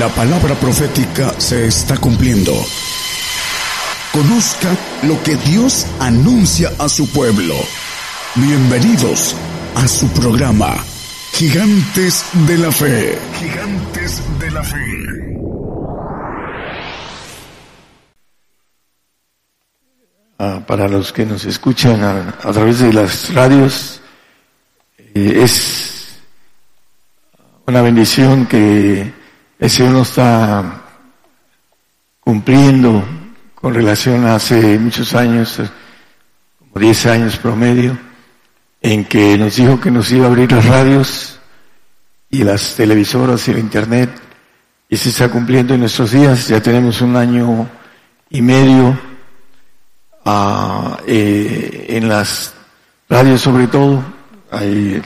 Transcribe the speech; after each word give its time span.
La 0.00 0.08
palabra 0.08 0.54
profética 0.54 1.38
se 1.38 1.66
está 1.66 1.94
cumpliendo. 1.98 2.54
Conozca 4.10 4.74
lo 5.02 5.22
que 5.22 5.36
Dios 5.36 5.86
anuncia 5.98 6.72
a 6.78 6.88
su 6.88 7.06
pueblo. 7.10 7.54
Bienvenidos 8.34 9.36
a 9.74 9.86
su 9.86 10.08
programa, 10.08 10.82
Gigantes 11.34 12.24
de 12.46 12.56
la 12.56 12.72
Fe. 12.72 13.18
Gigantes 13.40 14.22
de 14.38 14.50
la 14.50 14.62
Fe. 14.64 15.36
Ah, 20.38 20.62
para 20.66 20.88
los 20.88 21.12
que 21.12 21.26
nos 21.26 21.44
escuchan 21.44 22.02
a, 22.02 22.52
través 22.52 22.78
de 22.78 22.90
las 22.94 23.34
radios, 23.34 24.00
eh, 24.96 25.42
es 25.42 26.16
una 27.66 27.82
bendición 27.82 28.46
que 28.46 29.19
el 29.60 29.68
Señor 29.68 29.92
nos 29.92 30.08
está 30.08 30.82
cumpliendo 32.18 33.04
con 33.54 33.74
relación 33.74 34.24
a 34.24 34.36
hace 34.36 34.78
muchos 34.78 35.14
años, 35.14 35.60
como 36.58 36.80
10 36.80 37.06
años 37.06 37.36
promedio, 37.36 37.98
en 38.80 39.04
que 39.04 39.36
nos 39.36 39.56
dijo 39.56 39.78
que 39.78 39.90
nos 39.90 40.10
iba 40.12 40.24
a 40.24 40.28
abrir 40.28 40.50
las 40.50 40.64
radios 40.64 41.38
y 42.30 42.42
las 42.42 42.74
televisoras 42.74 43.46
y 43.46 43.50
el 43.50 43.58
internet, 43.58 44.10
y 44.88 44.96
se 44.96 45.10
está 45.10 45.28
cumpliendo 45.28 45.74
en 45.74 45.80
nuestros 45.80 46.12
días, 46.12 46.48
ya 46.48 46.62
tenemos 46.62 47.02
un 47.02 47.14
año 47.16 47.68
y 48.30 48.40
medio 48.40 48.98
ah, 50.24 50.98
eh, 51.06 51.84
en 51.90 52.08
las 52.08 52.54
radios 53.10 53.42
sobre 53.42 53.66
todo, 53.66 54.02
hay 54.50 55.02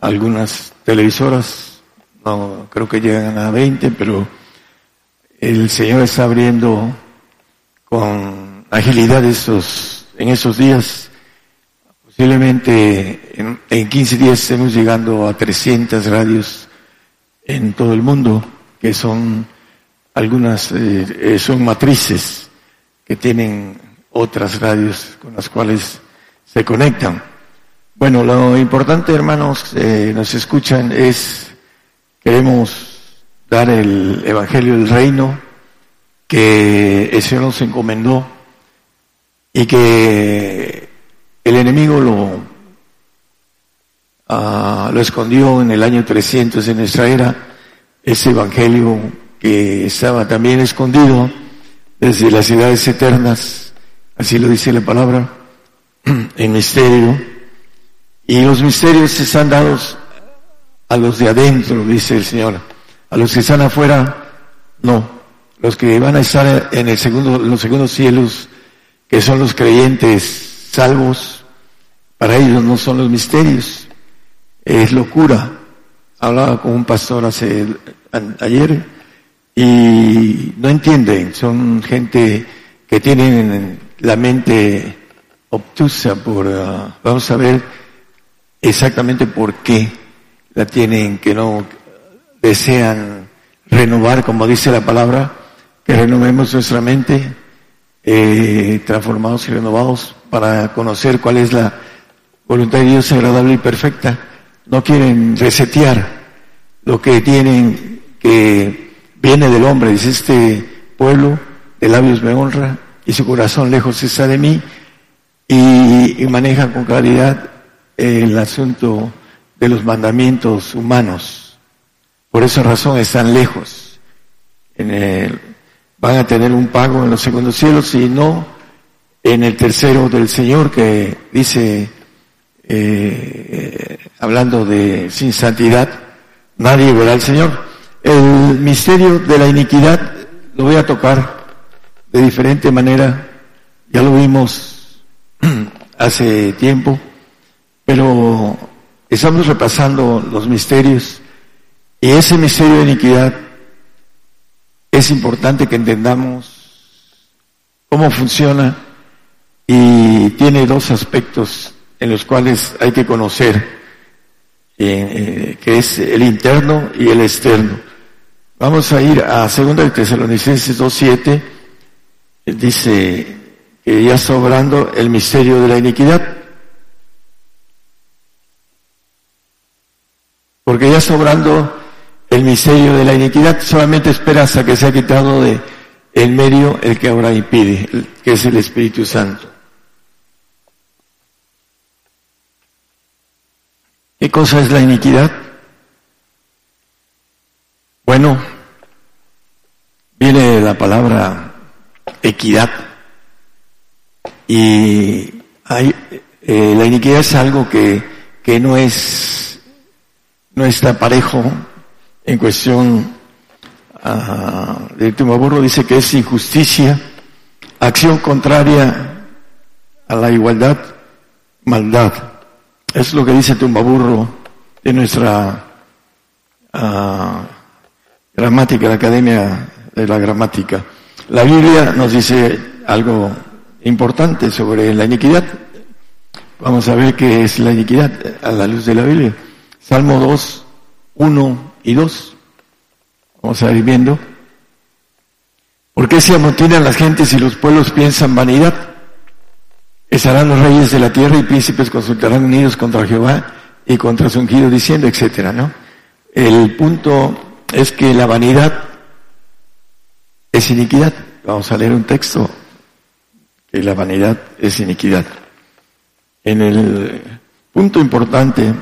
algunas 0.00 0.72
televisoras 0.84 1.69
no 2.24 2.66
creo 2.70 2.88
que 2.88 3.00
llegan 3.00 3.38
a 3.38 3.50
20, 3.50 3.90
pero 3.92 4.26
el 5.38 5.70
Señor 5.70 6.02
está 6.02 6.24
abriendo 6.24 6.94
con 7.84 8.66
agilidad 8.70 9.24
esos, 9.24 10.06
en 10.18 10.28
esos 10.28 10.58
días. 10.58 11.10
Posiblemente 12.04 13.32
en, 13.34 13.60
en 13.70 13.88
15 13.88 14.16
días 14.16 14.40
estemos 14.40 14.74
llegando 14.74 15.26
a 15.26 15.34
300 15.34 16.06
radios 16.06 16.68
en 17.44 17.72
todo 17.72 17.92
el 17.94 18.02
mundo, 18.02 18.44
que 18.80 18.92
son 18.92 19.46
algunas, 20.14 20.72
eh, 20.72 21.38
son 21.38 21.64
matrices 21.64 22.48
que 23.04 23.16
tienen 23.16 23.80
otras 24.12 24.60
radios 24.60 25.16
con 25.20 25.34
las 25.34 25.48
cuales 25.48 26.00
se 26.44 26.64
conectan. 26.64 27.22
Bueno, 27.94 28.24
lo 28.24 28.56
importante, 28.56 29.14
hermanos, 29.14 29.72
eh, 29.74 30.12
nos 30.14 30.34
escuchan, 30.34 30.92
es 30.92 31.49
Queremos 32.22 33.24
dar 33.48 33.70
el 33.70 34.22
Evangelio 34.26 34.74
del 34.74 34.88
Reino 34.88 35.40
que 36.26 37.08
el 37.10 37.22
Señor 37.22 37.44
nos 37.44 37.62
encomendó 37.62 38.26
y 39.54 39.64
que 39.64 40.88
el 41.42 41.56
enemigo 41.56 41.98
lo, 41.98 42.40
ah, 44.28 44.92
escondió 44.96 45.62
en 45.62 45.70
el 45.70 45.82
año 45.82 46.04
300 46.04 46.68
en 46.68 46.76
nuestra 46.76 47.08
era, 47.08 47.34
ese 48.02 48.30
Evangelio 48.30 48.98
que 49.38 49.86
estaba 49.86 50.28
también 50.28 50.60
escondido 50.60 51.30
desde 51.98 52.30
las 52.30 52.46
ciudades 52.46 52.86
eternas, 52.86 53.72
así 54.16 54.38
lo 54.38 54.46
dice 54.46 54.74
la 54.74 54.82
palabra, 54.82 55.26
en 56.36 56.52
misterio, 56.52 57.18
y 58.26 58.42
los 58.42 58.62
misterios 58.62 59.18
están 59.18 59.48
dados 59.48 59.96
a 60.90 60.96
los 60.96 61.18
de 61.18 61.28
adentro, 61.28 61.84
dice 61.84 62.16
el 62.16 62.24
Señor. 62.24 62.60
A 63.10 63.16
los 63.16 63.32
que 63.32 63.40
están 63.40 63.60
afuera, 63.60 64.32
no. 64.82 65.08
Los 65.60 65.76
que 65.76 66.00
van 66.00 66.16
a 66.16 66.20
estar 66.20 66.68
en 66.72 66.88
el 66.88 66.98
segundo, 66.98 67.38
los 67.38 67.60
segundos 67.60 67.92
cielos, 67.92 68.48
que 69.08 69.22
son 69.22 69.38
los 69.38 69.54
creyentes 69.54 70.68
salvos, 70.72 71.44
para 72.18 72.36
ellos 72.36 72.62
no 72.64 72.76
son 72.76 72.98
los 72.98 73.08
misterios. 73.08 73.86
Es 74.64 74.90
locura. 74.90 75.52
Hablaba 76.18 76.60
con 76.60 76.72
un 76.72 76.84
pastor 76.84 77.24
hace, 77.24 77.66
ayer 78.40 78.84
y 79.54 80.54
no 80.56 80.68
entienden. 80.70 81.32
Son 81.32 81.80
gente 81.84 82.44
que 82.88 82.98
tienen 82.98 83.78
la 84.00 84.16
mente 84.16 84.98
obtusa 85.50 86.16
por, 86.16 86.48
ah, 86.48 86.98
vamos 87.04 87.30
a 87.30 87.36
ver 87.36 87.62
exactamente 88.60 89.26
por 89.28 89.54
qué 89.62 89.99
la 90.54 90.66
tienen, 90.66 91.18
que 91.18 91.34
no 91.34 91.64
desean 92.42 93.28
renovar, 93.66 94.24
como 94.24 94.46
dice 94.46 94.70
la 94.70 94.80
palabra, 94.80 95.32
que 95.84 95.94
renovemos 95.94 96.52
nuestra 96.54 96.80
mente, 96.80 97.34
eh, 98.02 98.82
transformados 98.86 99.48
y 99.48 99.52
renovados 99.52 100.14
para 100.30 100.72
conocer 100.72 101.20
cuál 101.20 101.36
es 101.36 101.52
la 101.52 101.74
voluntad 102.46 102.78
de 102.78 102.86
Dios 102.86 103.12
agradable 103.12 103.54
y 103.54 103.58
perfecta. 103.58 104.18
No 104.66 104.82
quieren 104.82 105.36
resetear 105.36 106.20
lo 106.84 107.00
que 107.00 107.20
tienen 107.20 108.00
que 108.18 108.90
viene 109.20 109.48
del 109.48 109.64
hombre, 109.64 109.90
dice 109.90 110.10
este 110.10 110.64
pueblo 110.96 111.38
de 111.80 111.88
labios 111.88 112.22
me 112.22 112.34
honra 112.34 112.78
y 113.06 113.12
su 113.12 113.26
corazón 113.26 113.70
lejos 113.70 114.02
está 114.02 114.26
de 114.26 114.38
mí 114.38 114.60
y, 115.48 116.22
y 116.22 116.26
maneja 116.26 116.72
con 116.72 116.84
claridad 116.84 117.50
el 117.96 118.38
asunto 118.38 119.12
de 119.60 119.68
los 119.68 119.84
mandamientos 119.84 120.74
humanos. 120.74 121.58
Por 122.30 122.42
esa 122.42 122.62
razón 122.62 122.98
están 122.98 123.34
lejos. 123.34 124.00
En 124.74 125.38
van 125.98 126.16
a 126.16 126.26
tener 126.26 126.50
un 126.50 126.68
pago 126.68 127.04
en 127.04 127.10
los 127.10 127.20
segundos 127.20 127.56
cielos 127.56 127.94
y 127.94 128.08
no 128.08 128.46
en 129.22 129.44
el 129.44 129.54
tercero 129.54 130.08
del 130.08 130.30
Señor 130.30 130.70
que 130.70 131.14
dice, 131.30 131.90
eh, 132.62 133.98
hablando 134.18 134.64
de 134.64 135.10
sin 135.10 135.30
santidad, 135.34 135.90
nadie 136.56 136.94
verá 136.94 137.12
al 137.12 137.20
Señor. 137.20 137.66
El 138.02 138.58
misterio 138.60 139.18
de 139.18 139.38
la 139.38 139.46
iniquidad 139.46 140.00
lo 140.54 140.64
voy 140.64 140.76
a 140.76 140.86
tocar 140.86 141.38
de 142.10 142.22
diferente 142.22 142.72
manera, 142.72 143.28
ya 143.90 144.00
lo 144.00 144.14
vimos 144.14 145.02
hace 145.98 146.54
tiempo, 146.54 146.98
pero 147.84 148.69
Estamos 149.10 149.48
repasando 149.48 150.24
los 150.30 150.46
misterios 150.46 151.20
y 152.00 152.10
ese 152.10 152.38
misterio 152.38 152.76
de 152.76 152.82
iniquidad 152.84 153.34
es 154.92 155.10
importante 155.10 155.66
que 155.66 155.74
entendamos 155.74 157.26
cómo 157.88 158.08
funciona 158.08 158.76
y 159.66 160.30
tiene 160.30 160.64
dos 160.64 160.92
aspectos 160.92 161.74
en 161.98 162.10
los 162.10 162.24
cuales 162.24 162.76
hay 162.78 162.92
que 162.92 163.04
conocer, 163.04 163.56
eh, 164.78 164.78
eh, 164.78 165.58
que 165.60 165.78
es 165.78 165.98
el 165.98 166.22
interno 166.22 166.90
y 166.96 167.08
el 167.08 167.20
externo. 167.20 167.80
Vamos 168.60 168.92
a 168.92 169.02
ir 169.02 169.24
a 169.24 169.48
2 169.48 169.74
de 169.74 169.90
Tesalonicenses 169.90 170.80
2.7, 170.80 171.42
dice 172.46 173.36
que 173.84 174.04
ya 174.04 174.14
está 174.14 174.36
obrando 174.36 174.92
el 174.96 175.10
misterio 175.10 175.60
de 175.60 175.66
la 175.66 175.78
iniquidad. 175.78 176.39
Porque 180.70 180.88
ya 180.88 181.00
sobrando 181.00 181.82
el 182.28 182.44
misterio 182.44 182.96
de 182.96 183.04
la 183.04 183.12
iniquidad, 183.12 183.60
solamente 183.60 184.10
espera 184.10 184.44
hasta 184.44 184.64
que 184.64 184.76
se 184.76 184.86
ha 184.86 184.92
quitado 184.92 185.42
de 185.42 185.60
el 186.14 186.30
medio 186.30 186.78
el 186.80 186.96
que 186.96 187.08
ahora 187.08 187.32
impide, 187.32 187.88
que 188.22 188.34
es 188.34 188.44
el 188.44 188.56
Espíritu 188.56 189.04
Santo. 189.04 189.50
¿Qué 194.20 194.30
cosa 194.30 194.60
es 194.60 194.70
la 194.70 194.78
iniquidad? 194.78 195.32
Bueno, 198.06 198.40
viene 200.20 200.60
la 200.60 200.78
palabra 200.78 201.52
equidad 202.22 202.70
y 204.46 205.34
hay, 205.64 205.92
eh, 206.42 206.74
la 206.76 206.84
iniquidad 206.84 207.18
es 207.18 207.34
algo 207.34 207.68
que, 207.68 208.00
que 208.40 208.60
no 208.60 208.76
es 208.76 209.29
no 210.60 210.66
está 210.66 210.92
parejo 210.92 211.42
en 212.22 212.36
cuestión 212.36 213.14
uh, 214.04 214.94
de 214.94 215.12
Tumaburro, 215.12 215.62
dice 215.62 215.86
que 215.86 215.96
es 215.96 216.12
injusticia, 216.12 217.00
acción 217.78 218.18
contraria 218.18 219.24
a 220.06 220.14
la 220.16 220.30
igualdad, 220.30 220.76
maldad. 221.64 222.12
Es 222.92 223.14
lo 223.14 223.24
que 223.24 223.32
dice 223.32 223.54
Tumbaburro 223.54 224.28
de 224.84 224.92
nuestra 224.92 225.64
uh, 226.74 227.40
gramática, 228.34 228.88
la 228.88 228.96
Academia 228.96 229.66
de 229.94 230.06
la 230.06 230.18
Gramática. 230.18 230.84
La 231.30 231.42
Biblia 231.42 231.94
nos 231.96 232.12
dice 232.12 232.82
algo 232.86 233.30
importante 233.84 234.50
sobre 234.50 234.92
la 234.92 235.06
iniquidad. 235.06 235.44
Vamos 236.58 236.86
a 236.90 236.94
ver 236.94 237.16
qué 237.16 237.44
es 237.44 237.58
la 237.60 237.72
iniquidad 237.72 238.12
a 238.42 238.52
la 238.52 238.66
luz 238.66 238.84
de 238.84 238.94
la 238.94 239.04
Biblia. 239.04 239.34
Salmo 239.80 240.20
2, 240.20 240.64
1 241.14 241.72
y 241.82 241.94
2. 241.94 242.36
Vamos 243.42 243.62
a 243.62 243.72
ir 243.72 243.82
viendo. 243.82 244.18
¿Por 245.94 246.08
qué 246.08 246.20
se 246.20 246.34
amotinan 246.34 246.84
las 246.84 246.96
gentes 246.96 247.32
y 247.32 247.38
los 247.38 247.56
pueblos 247.56 247.90
piensan 247.90 248.34
vanidad? 248.34 248.74
Estarán 250.08 250.48
los 250.48 250.60
reyes 250.60 250.90
de 250.90 250.98
la 250.98 251.12
tierra 251.12 251.38
y 251.38 251.42
príncipes 251.44 251.90
consultarán 251.90 252.44
unidos 252.44 252.76
contra 252.76 253.06
Jehová 253.06 253.54
y 253.86 253.96
contra 253.96 254.28
su 254.28 254.40
ungido 254.40 254.68
diciendo, 254.68 255.06
etcétera, 255.06 255.52
¿no? 255.52 255.72
El 256.32 256.76
punto 256.76 257.64
es 257.72 257.92
que 257.92 258.12
la 258.14 258.26
vanidad 258.26 258.84
es 260.52 260.70
iniquidad. 260.70 261.12
Vamos 261.44 261.70
a 261.72 261.78
leer 261.78 261.92
un 261.92 262.04
texto 262.04 262.50
que 263.70 263.82
la 263.82 263.94
vanidad 263.94 264.36
es 264.58 264.78
iniquidad. 264.80 265.24
En 266.44 266.62
el 266.62 267.22
punto 267.72 268.00
importante 268.00 268.74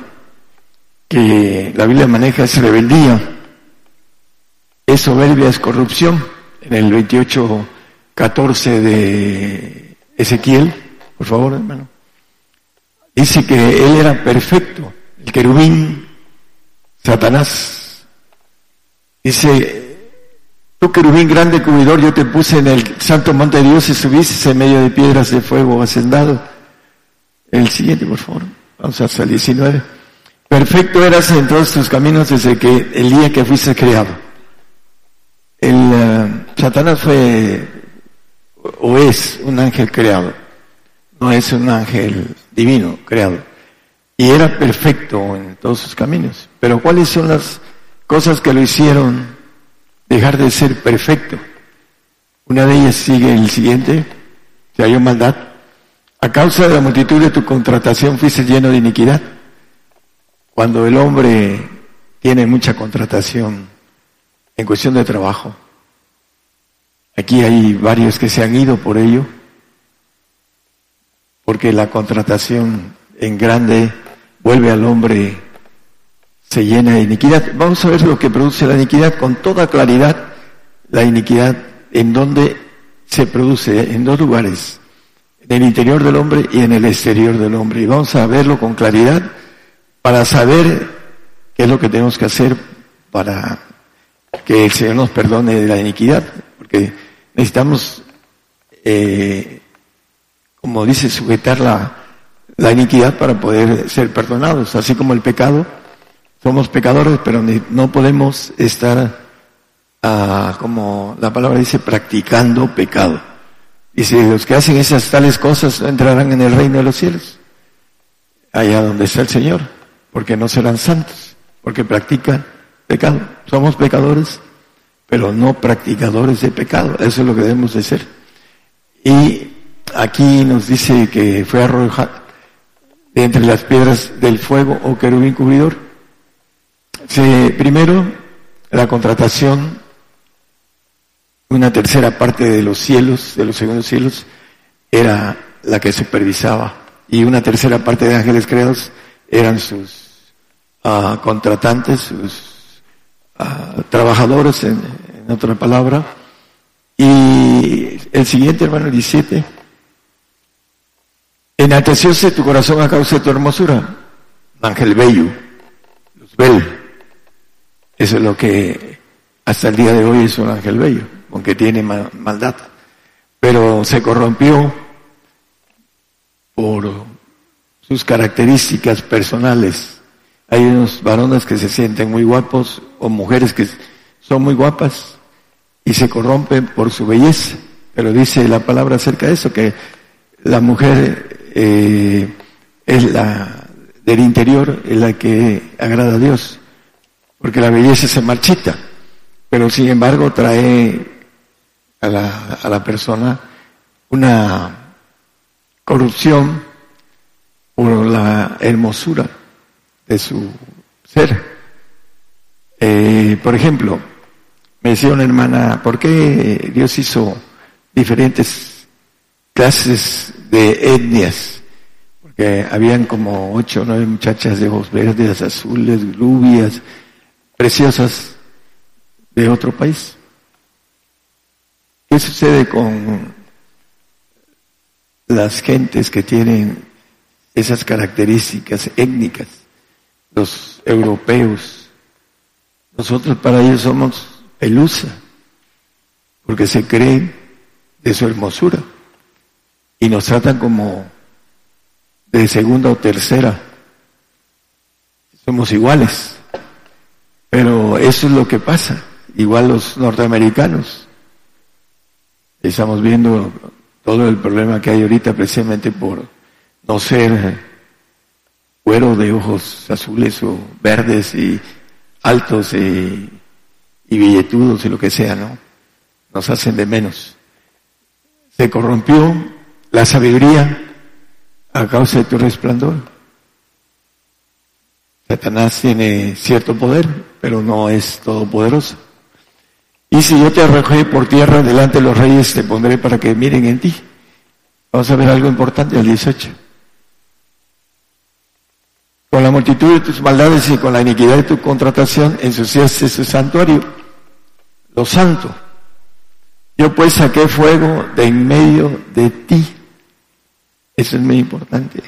que 1.09 1.73
la 1.75 1.87
Biblia 1.87 2.07
maneja 2.07 2.43
es 2.43 2.55
rebeldía, 2.61 3.19
es 4.85 5.01
soberbia, 5.01 5.49
es 5.49 5.59
corrupción. 5.59 6.23
En 6.61 6.73
el 6.73 6.91
28, 6.91 7.67
14 8.13 8.81
de 8.81 9.97
Ezequiel, 10.15 10.71
por 11.17 11.25
favor, 11.25 11.53
hermano, 11.53 11.87
dice 13.15 13.43
que 13.45 13.55
él 13.55 13.95
era 13.95 14.23
perfecto, 14.23 14.93
el 15.25 15.31
querubín, 15.31 16.07
Satanás. 17.03 18.05
Dice, 19.23 19.97
tú 20.77 20.91
querubín 20.91 21.27
grande 21.27 21.63
cubridor, 21.63 21.99
yo 22.01 22.13
te 22.13 22.25
puse 22.25 22.59
en 22.59 22.67
el 22.67 23.01
santo 23.01 23.33
monte 23.33 23.57
de 23.57 23.63
Dios 23.63 23.89
y 23.89 23.95
subiste 23.95 24.51
en 24.51 24.57
medio 24.59 24.81
de 24.81 24.91
piedras 24.91 25.31
de 25.31 25.41
fuego 25.41 25.81
hacendado. 25.81 26.39
El 27.49 27.67
siguiente, 27.67 28.05
por 28.05 28.17
favor. 28.17 28.43
Vamos 28.77 29.01
hasta 29.01 29.23
el 29.23 29.29
19. 29.29 29.98
Perfecto 30.49 31.05
eras 31.05 31.29
en 31.29 31.47
todos 31.47 31.71
tus 31.71 31.87
caminos 31.87 32.29
desde 32.29 32.57
que 32.57 32.89
el 32.95 33.11
día 33.11 33.31
que 33.31 33.45
fuiste 33.45 33.75
creado. 33.75 34.17
El 35.59 35.75
uh, 35.75 36.59
Satanás 36.59 36.99
fue 36.99 37.67
o 38.79 38.97
es 38.97 39.39
un 39.43 39.59
ángel 39.59 39.91
creado, 39.91 40.33
no 41.19 41.31
es 41.31 41.53
un 41.53 41.69
ángel 41.69 42.35
divino 42.51 42.97
creado. 43.05 43.37
Y 44.17 44.31
era 44.31 44.57
perfecto 44.57 45.35
en 45.35 45.55
todos 45.55 45.81
sus 45.81 45.93
caminos. 45.93 46.49
Pero 46.59 46.81
¿cuáles 46.81 47.09
son 47.09 47.27
las 47.27 47.61
cosas 48.07 48.41
que 48.41 48.51
lo 48.51 48.61
hicieron 48.61 49.27
dejar 50.07 50.35
de 50.35 50.49
ser 50.49 50.81
perfecto? 50.81 51.37
Una 52.45 52.65
de 52.65 52.73
ellas 52.73 52.95
sigue 52.95 53.35
el 53.35 53.51
siguiente, 53.51 54.03
se 54.75 54.81
halló 54.81 54.99
maldad. 54.99 55.35
A 56.19 56.31
causa 56.31 56.67
de 56.67 56.73
la 56.73 56.81
multitud 56.81 57.21
de 57.21 57.29
tu 57.29 57.45
contratación 57.45 58.17
fuiste 58.17 58.43
lleno 58.43 58.71
de 58.71 58.77
iniquidad. 58.77 59.21
Cuando 60.59 60.85
el 60.85 60.97
hombre 60.97 61.57
tiene 62.19 62.45
mucha 62.45 62.75
contratación 62.75 63.65
en 64.57 64.65
cuestión 64.65 64.93
de 64.93 65.05
trabajo, 65.05 65.55
aquí 67.15 67.41
hay 67.41 67.75
varios 67.75 68.19
que 68.19 68.27
se 68.27 68.43
han 68.43 68.53
ido 68.53 68.75
por 68.75 68.97
ello, 68.97 69.25
porque 71.45 71.71
la 71.71 71.89
contratación 71.89 72.93
en 73.21 73.37
grande 73.37 73.89
vuelve 74.43 74.69
al 74.69 74.83
hombre, 74.83 75.37
se 76.41 76.65
llena 76.65 76.95
de 76.95 77.03
iniquidad. 77.03 77.53
Vamos 77.55 77.85
a 77.85 77.91
ver 77.91 78.01
lo 78.01 78.19
que 78.19 78.29
produce 78.29 78.67
la 78.67 78.75
iniquidad 78.75 79.17
con 79.17 79.35
toda 79.35 79.67
claridad. 79.67 80.33
La 80.89 81.05
iniquidad 81.05 81.55
en 81.93 82.11
donde 82.11 82.57
se 83.05 83.27
produce, 83.27 83.93
en 83.93 84.03
dos 84.03 84.19
lugares, 84.19 84.81
en 85.39 85.55
el 85.55 85.69
interior 85.69 86.03
del 86.03 86.17
hombre 86.17 86.49
y 86.51 86.59
en 86.59 86.73
el 86.73 86.83
exterior 86.83 87.37
del 87.37 87.55
hombre. 87.55 87.79
Y 87.79 87.85
vamos 87.85 88.13
a 88.15 88.27
verlo 88.27 88.59
con 88.59 88.73
claridad 88.73 89.38
para 90.01 90.25
saber 90.25 90.89
qué 91.55 91.63
es 91.63 91.69
lo 91.69 91.79
que 91.79 91.89
tenemos 91.89 92.17
que 92.17 92.25
hacer 92.25 92.55
para 93.11 93.59
que 94.45 94.65
el 94.65 94.71
Señor 94.71 94.95
nos 94.95 95.09
perdone 95.09 95.55
de 95.55 95.67
la 95.67 95.77
iniquidad, 95.77 96.23
porque 96.57 96.93
necesitamos, 97.33 98.03
eh, 98.83 99.61
como 100.61 100.85
dice, 100.85 101.09
sujetar 101.09 101.59
la, 101.59 101.95
iniquidad 102.71 103.17
para 103.17 103.39
poder 103.39 103.89
ser 103.89 104.13
perdonados, 104.13 104.75
así 104.75 104.95
como 104.95 105.13
el 105.13 105.21
pecado. 105.21 105.65
Somos 106.41 106.69
pecadores, 106.69 107.19
pero 107.23 107.43
no 107.69 107.91
podemos 107.91 108.53
estar, 108.57 109.19
ah, 110.01 110.57
como 110.59 111.17
la 111.19 111.33
palabra 111.33 111.59
dice, 111.59 111.79
practicando 111.79 112.73
pecado. 112.73 113.21
Y 113.93 114.03
si 114.03 114.21
los 114.21 114.45
que 114.45 114.55
hacen 114.55 114.77
esas 114.77 115.09
tales 115.09 115.37
cosas 115.37 115.81
entrarán 115.81 116.31
en 116.31 116.41
el 116.41 116.55
reino 116.55 116.77
de 116.77 116.83
los 116.83 116.95
cielos, 116.95 117.39
allá 118.53 118.81
donde 118.81 119.05
está 119.05 119.21
el 119.21 119.27
Señor, 119.27 119.78
porque 120.11 120.37
no 120.37 120.47
serán 120.47 120.77
santos, 120.77 121.35
porque 121.61 121.83
practican 121.83 122.45
pecado. 122.87 123.19
Somos 123.45 123.75
pecadores, 123.75 124.39
pero 125.07 125.31
no 125.31 125.53
practicadores 125.53 126.41
de 126.41 126.51
pecado. 126.51 126.95
Eso 126.99 127.21
es 127.21 127.27
lo 127.27 127.35
que 127.35 127.41
debemos 127.41 127.73
de 127.73 127.83
ser. 127.83 128.07
Y 129.03 129.51
aquí 129.95 130.43
nos 130.43 130.67
dice 130.67 131.09
que 131.09 131.45
fue 131.45 131.63
arrojado, 131.63 132.11
de 133.13 133.23
entre 133.23 133.41
las 133.41 133.63
piedras 133.63 134.11
del 134.19 134.39
fuego 134.39 134.79
o 134.83 134.97
querubín 134.97 135.33
cubridor. 135.33 135.75
primero, 137.57 138.05
la 138.71 138.87
contratación, 138.87 139.79
una 141.49 141.73
tercera 141.73 142.17
parte 142.17 142.43
de 142.43 142.61
los 142.61 142.77
cielos, 142.77 143.33
de 143.35 143.45
los 143.45 143.55
segundos 143.55 143.87
cielos, 143.87 144.25
era 144.91 145.37
la 145.63 145.79
que 145.79 145.91
supervisaba 145.91 146.75
y 147.07 147.23
una 147.23 147.41
tercera 147.41 147.83
parte 147.83 148.07
de 148.07 148.15
ángeles 148.15 148.45
creados 148.45 148.91
eran 149.29 149.59
sus 149.59 150.33
uh, 150.83 151.17
contratantes, 151.21 151.99
sus 152.01 152.81
uh, 153.39 153.81
trabajadores, 153.89 154.63
en, 154.63 154.81
otra 155.29 155.55
palabra. 155.55 156.03
Y 156.97 157.99
el 158.11 158.25
siguiente, 158.25 158.65
hermano, 158.65 158.89
17, 158.89 159.43
Enaltecióse 161.59 162.31
tu 162.31 162.41
corazón 162.41 162.81
a 162.81 162.87
causa 162.87 163.17
de 163.17 163.21
tu 163.21 163.29
hermosura. 163.31 163.97
Ángel 164.61 164.95
bello, 164.95 165.25
Luzbel. 166.15 166.79
Eso 167.97 168.15
es 168.15 168.23
lo 168.23 168.37
que 168.37 168.97
hasta 169.43 169.67
el 169.67 169.75
día 169.75 169.91
de 169.91 170.05
hoy 170.05 170.23
es 170.23 170.37
un 170.37 170.49
ángel 170.49 170.77
bello, 170.77 171.01
aunque 171.33 171.55
tiene 171.55 171.83
maldad. 171.83 172.55
Pero 173.41 173.83
se 173.83 174.01
corrompió 174.01 174.73
por 176.55 177.08
sus 177.89 178.05
características 178.05 179.01
personales. 179.01 179.99
Hay 180.47 180.63
unos 180.63 181.01
varones 181.01 181.45
que 181.45 181.57
se 181.57 181.67
sienten 181.67 182.11
muy 182.11 182.23
guapos 182.23 182.81
o 182.99 183.09
mujeres 183.09 183.51
que 183.51 183.67
son 184.19 184.43
muy 184.43 184.53
guapas 184.53 185.15
y 185.83 185.93
se 185.95 186.07
corrompen 186.07 186.67
por 186.67 186.91
su 186.91 187.07
belleza. 187.07 187.57
Pero 187.95 188.13
dice 188.13 188.47
la 188.47 188.59
palabra 188.59 188.97
acerca 188.97 189.25
de 189.25 189.33
eso, 189.33 189.51
que 189.51 189.73
la 190.43 190.61
mujer 190.61 191.51
eh, 191.55 192.31
es 192.85 193.11
la 193.11 193.67
del 194.05 194.19
interior, 194.19 194.83
es 194.87 194.97
la 194.97 195.13
que 195.13 195.71
agrada 195.79 196.13
a 196.13 196.19
Dios, 196.19 196.59
porque 197.39 197.59
la 197.59 197.71
belleza 197.71 198.07
se 198.07 198.21
marchita, 198.21 198.75
pero 199.49 199.69
sin 199.69 199.87
embargo 199.87 200.31
trae 200.31 201.05
a 202.01 202.07
la, 202.07 202.59
a 202.61 202.69
la 202.69 202.83
persona 202.83 203.39
una 204.09 204.93
corrupción 205.83 206.68
por 207.79 208.05
la 208.07 208.57
hermosura 208.59 209.25
de 210.05 210.19
su 210.19 210.51
ser. 211.05 211.41
Eh, 212.77 213.39
por 213.41 213.55
ejemplo, 213.55 213.97
me 214.81 214.89
decía 214.89 215.13
una 215.13 215.23
hermana, 215.23 215.81
¿por 215.81 215.97
qué 215.97 216.71
Dios 216.73 216.99
hizo 216.99 217.37
diferentes 217.95 218.85
clases 219.53 220.33
de 220.51 220.93
etnias, 220.93 221.61
porque 222.21 222.67
habían 222.69 223.05
como 223.05 223.53
ocho 223.53 223.83
o 223.83 223.85
nueve 223.85 224.05
muchachas 224.05 224.59
de 224.59 224.67
ojos 224.67 224.91
verdes, 224.91 225.41
azules, 225.41 226.17
rubias, 226.17 226.81
preciosas 227.55 228.35
de 229.31 229.47
otro 229.47 229.71
país. 229.71 230.17
¿Qué 232.09 232.19
sucede 232.19 232.67
con 232.67 233.33
las 235.27 235.61
gentes 235.61 236.11
que 236.11 236.23
tienen 236.23 236.88
esas 237.59 237.83
características 237.83 238.89
étnicas? 238.95 239.47
Los 240.33 240.81
europeos. 240.85 241.89
Nosotros 242.97 243.37
para 243.37 243.61
ellos 243.61 243.81
somos 243.81 244.27
pelusa, 244.57 245.07
porque 246.45 246.67
se 246.67 246.85
creen 246.85 247.33
de 248.01 248.13
su 248.13 248.25
hermosura 248.25 248.79
y 249.99 250.09
nos 250.09 250.25
tratan 250.25 250.59
como 250.59 251.05
de 252.27 252.47
segunda 252.47 252.89
o 252.89 252.95
tercera. 252.95 253.59
Somos 255.45 255.71
iguales. 255.71 256.35
Pero 257.49 257.97
eso 257.97 258.27
es 258.27 258.33
lo 258.33 258.47
que 258.47 258.59
pasa. 258.59 259.03
Igual 259.35 259.69
los 259.69 259.97
norteamericanos. 259.97 261.07
Estamos 262.61 263.01
viendo 263.01 263.51
todo 264.03 264.27
el 264.27 264.37
problema 264.37 264.81
que 264.81 264.91
hay 264.91 265.01
ahorita 265.01 265.33
precisamente 265.33 265.91
por 265.91 266.27
no 266.89 266.99
ser 266.99 267.55
cuero 268.81 269.15
de 269.15 269.31
ojos 269.31 269.85
azules 269.91 270.41
o 270.41 270.57
verdes 270.81 271.35
y 271.35 271.61
altos 272.23 272.73
y, 272.73 273.29
y 274.07 274.17
billetudos 274.17 274.83
y 274.83 274.89
lo 274.89 274.97
que 274.97 275.11
sea, 275.11 275.35
¿no? 275.35 275.55
Nos 276.33 276.49
hacen 276.49 276.75
de 276.75 276.87
menos. 276.87 277.35
Se 278.57 278.71
corrompió 278.71 279.35
la 279.91 280.03
sabiduría 280.03 280.81
a 281.73 281.85
causa 281.85 282.17
de 282.17 282.23
tu 282.23 282.39
resplandor. 282.39 282.95
Satanás 285.27 285.81
tiene 285.81 286.35
cierto 286.35 286.73
poder, 286.73 287.07
pero 287.39 287.61
no 287.61 287.87
es 287.87 288.19
todopoderoso. 288.21 288.97
Y 290.09 290.23
si 290.23 290.39
yo 290.41 290.51
te 290.51 290.63
arrojé 290.63 291.05
por 291.05 291.29
tierra 291.29 291.61
delante 291.61 291.99
de 291.99 292.05
los 292.05 292.17
reyes, 292.17 292.51
te 292.51 292.63
pondré 292.63 292.97
para 292.97 293.19
que 293.19 293.35
miren 293.35 293.65
en 293.65 293.79
ti. 293.79 293.93
Vamos 294.91 295.11
a 295.11 295.15
ver 295.15 295.29
algo 295.29 295.47
importante 295.47 295.95
al 295.95 296.03
18. 296.03 296.68
Con 299.29 299.43
la 299.43 299.51
multitud 299.51 299.93
de 299.93 299.99
tus 299.99 300.21
maldades 300.21 300.69
y 300.69 300.77
con 300.77 300.91
la 300.91 301.01
iniquidad 301.01 301.37
de 301.37 301.43
tu 301.43 301.61
contratación 301.61 302.37
ensuciaste 302.41 303.07
su 303.07 303.23
santuario, 303.23 303.79
lo 304.95 305.05
santo. 305.05 305.53
Yo 306.75 306.95
pues 306.95 307.13
saqué 307.13 307.47
fuego 307.47 308.05
de 308.15 308.23
en 308.23 308.47
medio 308.47 309.01
de 309.13 309.29
ti. 309.29 309.75
Eso 310.95 311.15
es 311.17 311.21
muy 311.21 311.39
importante. 311.39 312.01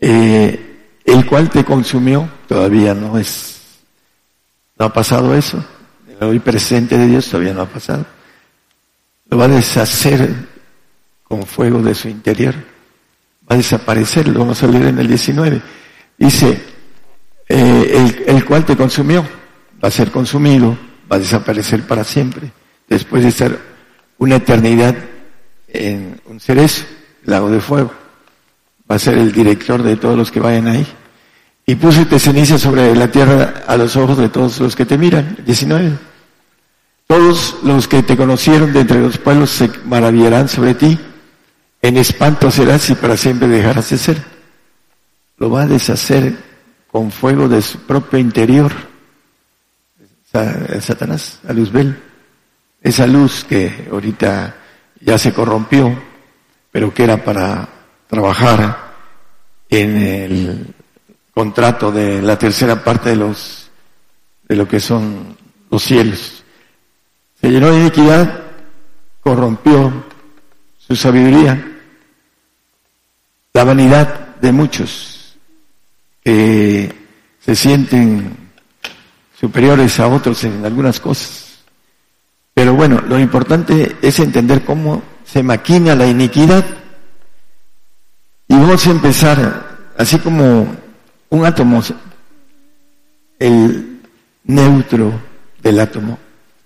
Eh, 0.00 1.00
el 1.04 1.26
cual 1.26 1.50
te 1.50 1.64
consumió, 1.64 2.28
todavía 2.48 2.94
no 2.94 3.18
es, 3.18 3.60
no 4.78 4.86
ha 4.86 4.92
pasado 4.92 5.34
eso. 5.34 5.62
El 6.08 6.26
hoy 6.26 6.38
presente 6.38 6.96
de 6.96 7.06
Dios 7.06 7.28
todavía 7.28 7.52
no 7.52 7.62
ha 7.62 7.66
pasado. 7.66 8.06
Lo 9.28 9.36
va 9.36 9.44
a 9.44 9.48
deshacer 9.48 10.34
con 11.24 11.44
fuego 11.44 11.82
de 11.82 11.94
su 11.94 12.08
interior 12.08 12.54
va 13.48 13.54
a 13.54 13.58
desaparecer, 13.58 14.28
lo 14.28 14.40
vamos 14.40 14.62
a 14.62 14.66
leer 14.66 14.86
en 14.86 14.98
el 14.98 15.06
19. 15.06 15.62
Dice, 16.18 16.60
eh, 17.48 18.24
el, 18.26 18.44
cual 18.44 18.64
te 18.64 18.76
consumió, 18.76 19.24
va 19.82 19.88
a 19.88 19.90
ser 19.90 20.10
consumido, 20.10 20.76
va 21.10 21.16
a 21.16 21.20
desaparecer 21.20 21.86
para 21.86 22.02
siempre, 22.04 22.50
después 22.88 23.22
de 23.22 23.28
estar 23.28 23.58
una 24.18 24.36
eternidad 24.36 24.96
en 25.68 26.20
un 26.26 26.40
cerezo, 26.40 26.84
lago 27.24 27.50
de 27.50 27.60
fuego. 27.60 27.92
Va 28.90 28.96
a 28.96 29.00
ser 29.00 29.18
el 29.18 29.32
director 29.32 29.82
de 29.82 29.96
todos 29.96 30.16
los 30.16 30.30
que 30.30 30.40
vayan 30.40 30.68
ahí. 30.68 30.86
Y 31.66 31.74
púsete 31.74 32.20
ceniza 32.20 32.58
sobre 32.58 32.94
la 32.94 33.10
tierra 33.10 33.64
a 33.66 33.76
los 33.76 33.96
ojos 33.96 34.16
de 34.18 34.28
todos 34.28 34.60
los 34.60 34.76
que 34.76 34.86
te 34.86 34.96
miran. 34.96 35.36
19. 35.44 35.98
Todos 37.08 37.56
los 37.64 37.88
que 37.88 38.04
te 38.04 38.16
conocieron 38.16 38.72
de 38.72 38.80
entre 38.80 39.00
los 39.00 39.18
pueblos 39.18 39.50
se 39.50 39.70
maravillarán 39.84 40.48
sobre 40.48 40.74
ti 40.74 40.98
en 41.86 41.96
espanto 41.98 42.50
serás 42.50 42.90
y 42.90 42.94
para 42.94 43.16
siempre 43.16 43.46
dejarás 43.46 43.90
de 43.90 43.98
ser. 43.98 44.22
Lo 45.38 45.50
va 45.50 45.62
a 45.62 45.66
deshacer 45.66 46.34
con 46.90 47.10
fuego 47.12 47.48
de 47.48 47.62
su 47.62 47.78
propio 47.80 48.18
interior. 48.18 48.72
Satanás, 50.80 51.40
a 51.48 51.52
Luzbel. 51.52 51.96
Esa 52.82 53.06
luz 53.06 53.44
que 53.44 53.88
ahorita 53.90 54.56
ya 55.00 55.18
se 55.18 55.32
corrompió, 55.32 55.96
pero 56.72 56.92
que 56.92 57.04
era 57.04 57.22
para 57.22 57.68
trabajar 58.08 58.94
en 59.68 59.96
el 59.96 60.74
contrato 61.32 61.92
de 61.92 62.20
la 62.20 62.38
tercera 62.38 62.82
parte 62.82 63.10
de 63.10 63.16
los 63.16 63.70
de 64.48 64.56
lo 64.56 64.68
que 64.68 64.80
son 64.80 65.36
los 65.70 65.82
cielos. 65.82 66.42
Se 67.40 67.50
llenó 67.50 67.70
de 67.70 67.80
iniquidad, 67.80 68.42
corrompió 69.20 70.04
su 70.78 70.94
sabiduría, 70.94 71.75
la 73.56 73.64
vanidad 73.64 74.36
de 74.36 74.52
muchos 74.52 75.34
que 76.22 76.92
se 77.40 77.56
sienten 77.56 78.36
superiores 79.40 79.98
a 79.98 80.08
otros 80.08 80.44
en 80.44 80.62
algunas 80.62 81.00
cosas. 81.00 81.56
Pero 82.52 82.74
bueno, 82.74 83.00
lo 83.08 83.18
importante 83.18 83.96
es 84.02 84.20
entender 84.20 84.62
cómo 84.62 85.02
se 85.24 85.42
maquina 85.42 85.94
la 85.94 86.06
iniquidad. 86.06 86.66
Y 88.46 88.54
vamos 88.54 88.86
a 88.86 88.90
empezar, 88.90 89.78
así 89.96 90.18
como 90.18 90.76
un 91.30 91.46
átomo, 91.46 91.82
el 93.38 94.02
neutro 94.44 95.18
del 95.62 95.80
átomo, 95.80 96.18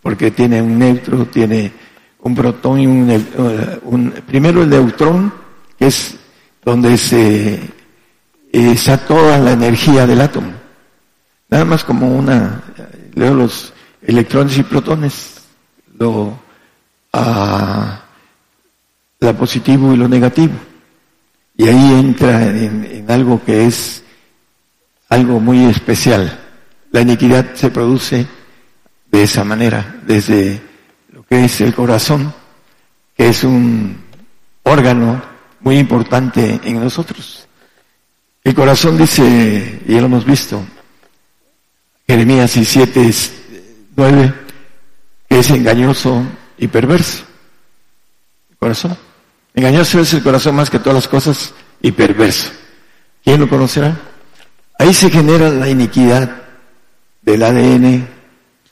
porque 0.02 0.32
tiene 0.32 0.60
un 0.60 0.76
neutro, 0.76 1.24
tiene 1.26 1.72
un 2.18 2.34
protón 2.34 2.80
y 2.80 2.86
un, 2.88 3.08
eh, 3.12 3.78
un 3.84 4.10
primero 4.26 4.64
el 4.64 4.70
neutrón, 4.70 5.32
que 5.78 5.86
es 5.86 6.16
donde 6.64 6.96
se 6.96 7.60
está 8.52 8.98
toda 8.98 9.38
la 9.38 9.52
energía 9.52 10.06
del 10.06 10.20
átomo. 10.20 10.52
Nada 11.48 11.64
más 11.64 11.84
como 11.84 12.16
una, 12.16 12.62
leo 13.14 13.34
los 13.34 13.72
electrones 14.02 14.58
y 14.58 14.62
protones, 14.62 15.42
lo, 15.98 16.38
a 17.12 18.02
la 19.18 19.32
positivo 19.36 19.92
y 19.92 19.96
lo 19.96 20.08
negativo. 20.08 20.54
Y 21.56 21.68
ahí 21.68 21.92
entra 22.00 22.46
en, 22.46 22.84
en 22.84 23.10
algo 23.10 23.42
que 23.44 23.66
es 23.66 24.02
algo 25.08 25.40
muy 25.40 25.64
especial. 25.66 26.38
La 26.92 27.00
iniquidad 27.00 27.54
se 27.54 27.70
produce 27.70 28.26
de 29.10 29.22
esa 29.22 29.44
manera, 29.44 30.00
desde 30.06 30.62
lo 31.12 31.22
que 31.24 31.44
es 31.44 31.60
el 31.60 31.74
corazón, 31.74 32.32
que 33.16 33.28
es 33.28 33.44
un 33.44 33.96
órgano 34.62 35.29
muy 35.60 35.78
importante 35.78 36.60
en 36.64 36.80
nosotros. 36.80 37.46
El 38.42 38.54
corazón 38.54 38.96
dice, 38.96 39.82
y 39.86 39.94
ya 39.94 40.00
lo 40.00 40.06
hemos 40.06 40.24
visto, 40.24 40.62
Jeremías 42.06 42.54
17, 42.54 43.12
9, 43.96 44.34
que 45.28 45.38
es 45.38 45.50
engañoso 45.50 46.24
y 46.58 46.66
perverso. 46.66 47.24
El 48.50 48.56
corazón. 48.56 48.96
Engañoso 49.54 50.00
es 50.00 50.12
el 50.14 50.22
corazón 50.22 50.56
más 50.56 50.70
que 50.70 50.78
todas 50.78 50.94
las 50.94 51.08
cosas 51.08 51.52
y 51.80 51.92
perverso. 51.92 52.50
¿Quién 53.22 53.40
lo 53.40 53.48
conocerá? 53.48 53.96
Ahí 54.78 54.94
se 54.94 55.10
genera 55.10 55.50
la 55.50 55.68
iniquidad 55.68 56.42
del 57.22 57.42
ADN 57.42 58.08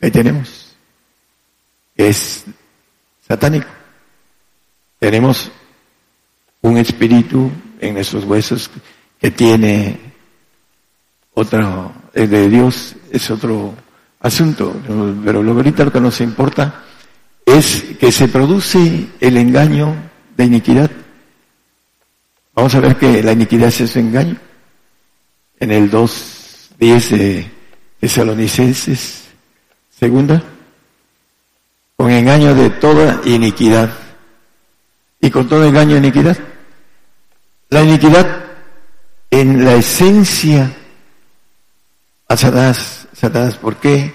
que 0.00 0.10
tenemos. 0.10 0.74
Es 1.94 2.44
satánico. 3.26 3.68
Tenemos 4.98 5.50
un 6.68 6.78
espíritu 6.78 7.50
en 7.80 7.94
nuestros 7.94 8.24
huesos 8.24 8.70
que 9.20 9.30
tiene 9.30 9.98
otro, 11.34 11.92
el 12.14 12.28
de 12.28 12.48
Dios 12.48 12.96
es 13.10 13.30
otro 13.30 13.74
asunto, 14.20 14.74
pero 15.24 15.42
lo 15.42 15.52
ahorita 15.52 15.84
lo 15.84 15.92
que 15.92 16.00
nos 16.00 16.20
importa 16.20 16.84
es 17.46 17.84
que 17.98 18.12
se 18.12 18.28
produce 18.28 19.06
el 19.20 19.36
engaño 19.36 19.94
de 20.36 20.44
iniquidad. 20.44 20.90
Vamos 22.54 22.74
a 22.74 22.80
ver 22.80 22.96
que 22.96 23.22
la 23.22 23.32
iniquidad 23.32 23.68
es 23.68 23.82
ese 23.82 24.00
engaño. 24.00 24.36
En 25.60 25.70
el 25.70 25.90
2.10 25.90 27.08
de 27.16 27.50
Tesalonicenses, 28.00 29.24
segunda, 29.90 30.42
con 31.96 32.10
engaño 32.10 32.54
de 32.54 32.70
toda 32.70 33.20
iniquidad 33.24 33.90
y 35.20 35.30
con 35.30 35.48
todo 35.48 35.64
engaño 35.64 35.96
e 35.96 35.98
iniquidad. 35.98 36.36
La 37.70 37.82
iniquidad 37.82 38.26
en 39.30 39.62
la 39.64 39.74
esencia 39.74 40.72
a 42.26 42.36
Satanás, 42.36 43.06
Satanás, 43.12 43.56
¿por 43.56 43.76
qué 43.76 44.14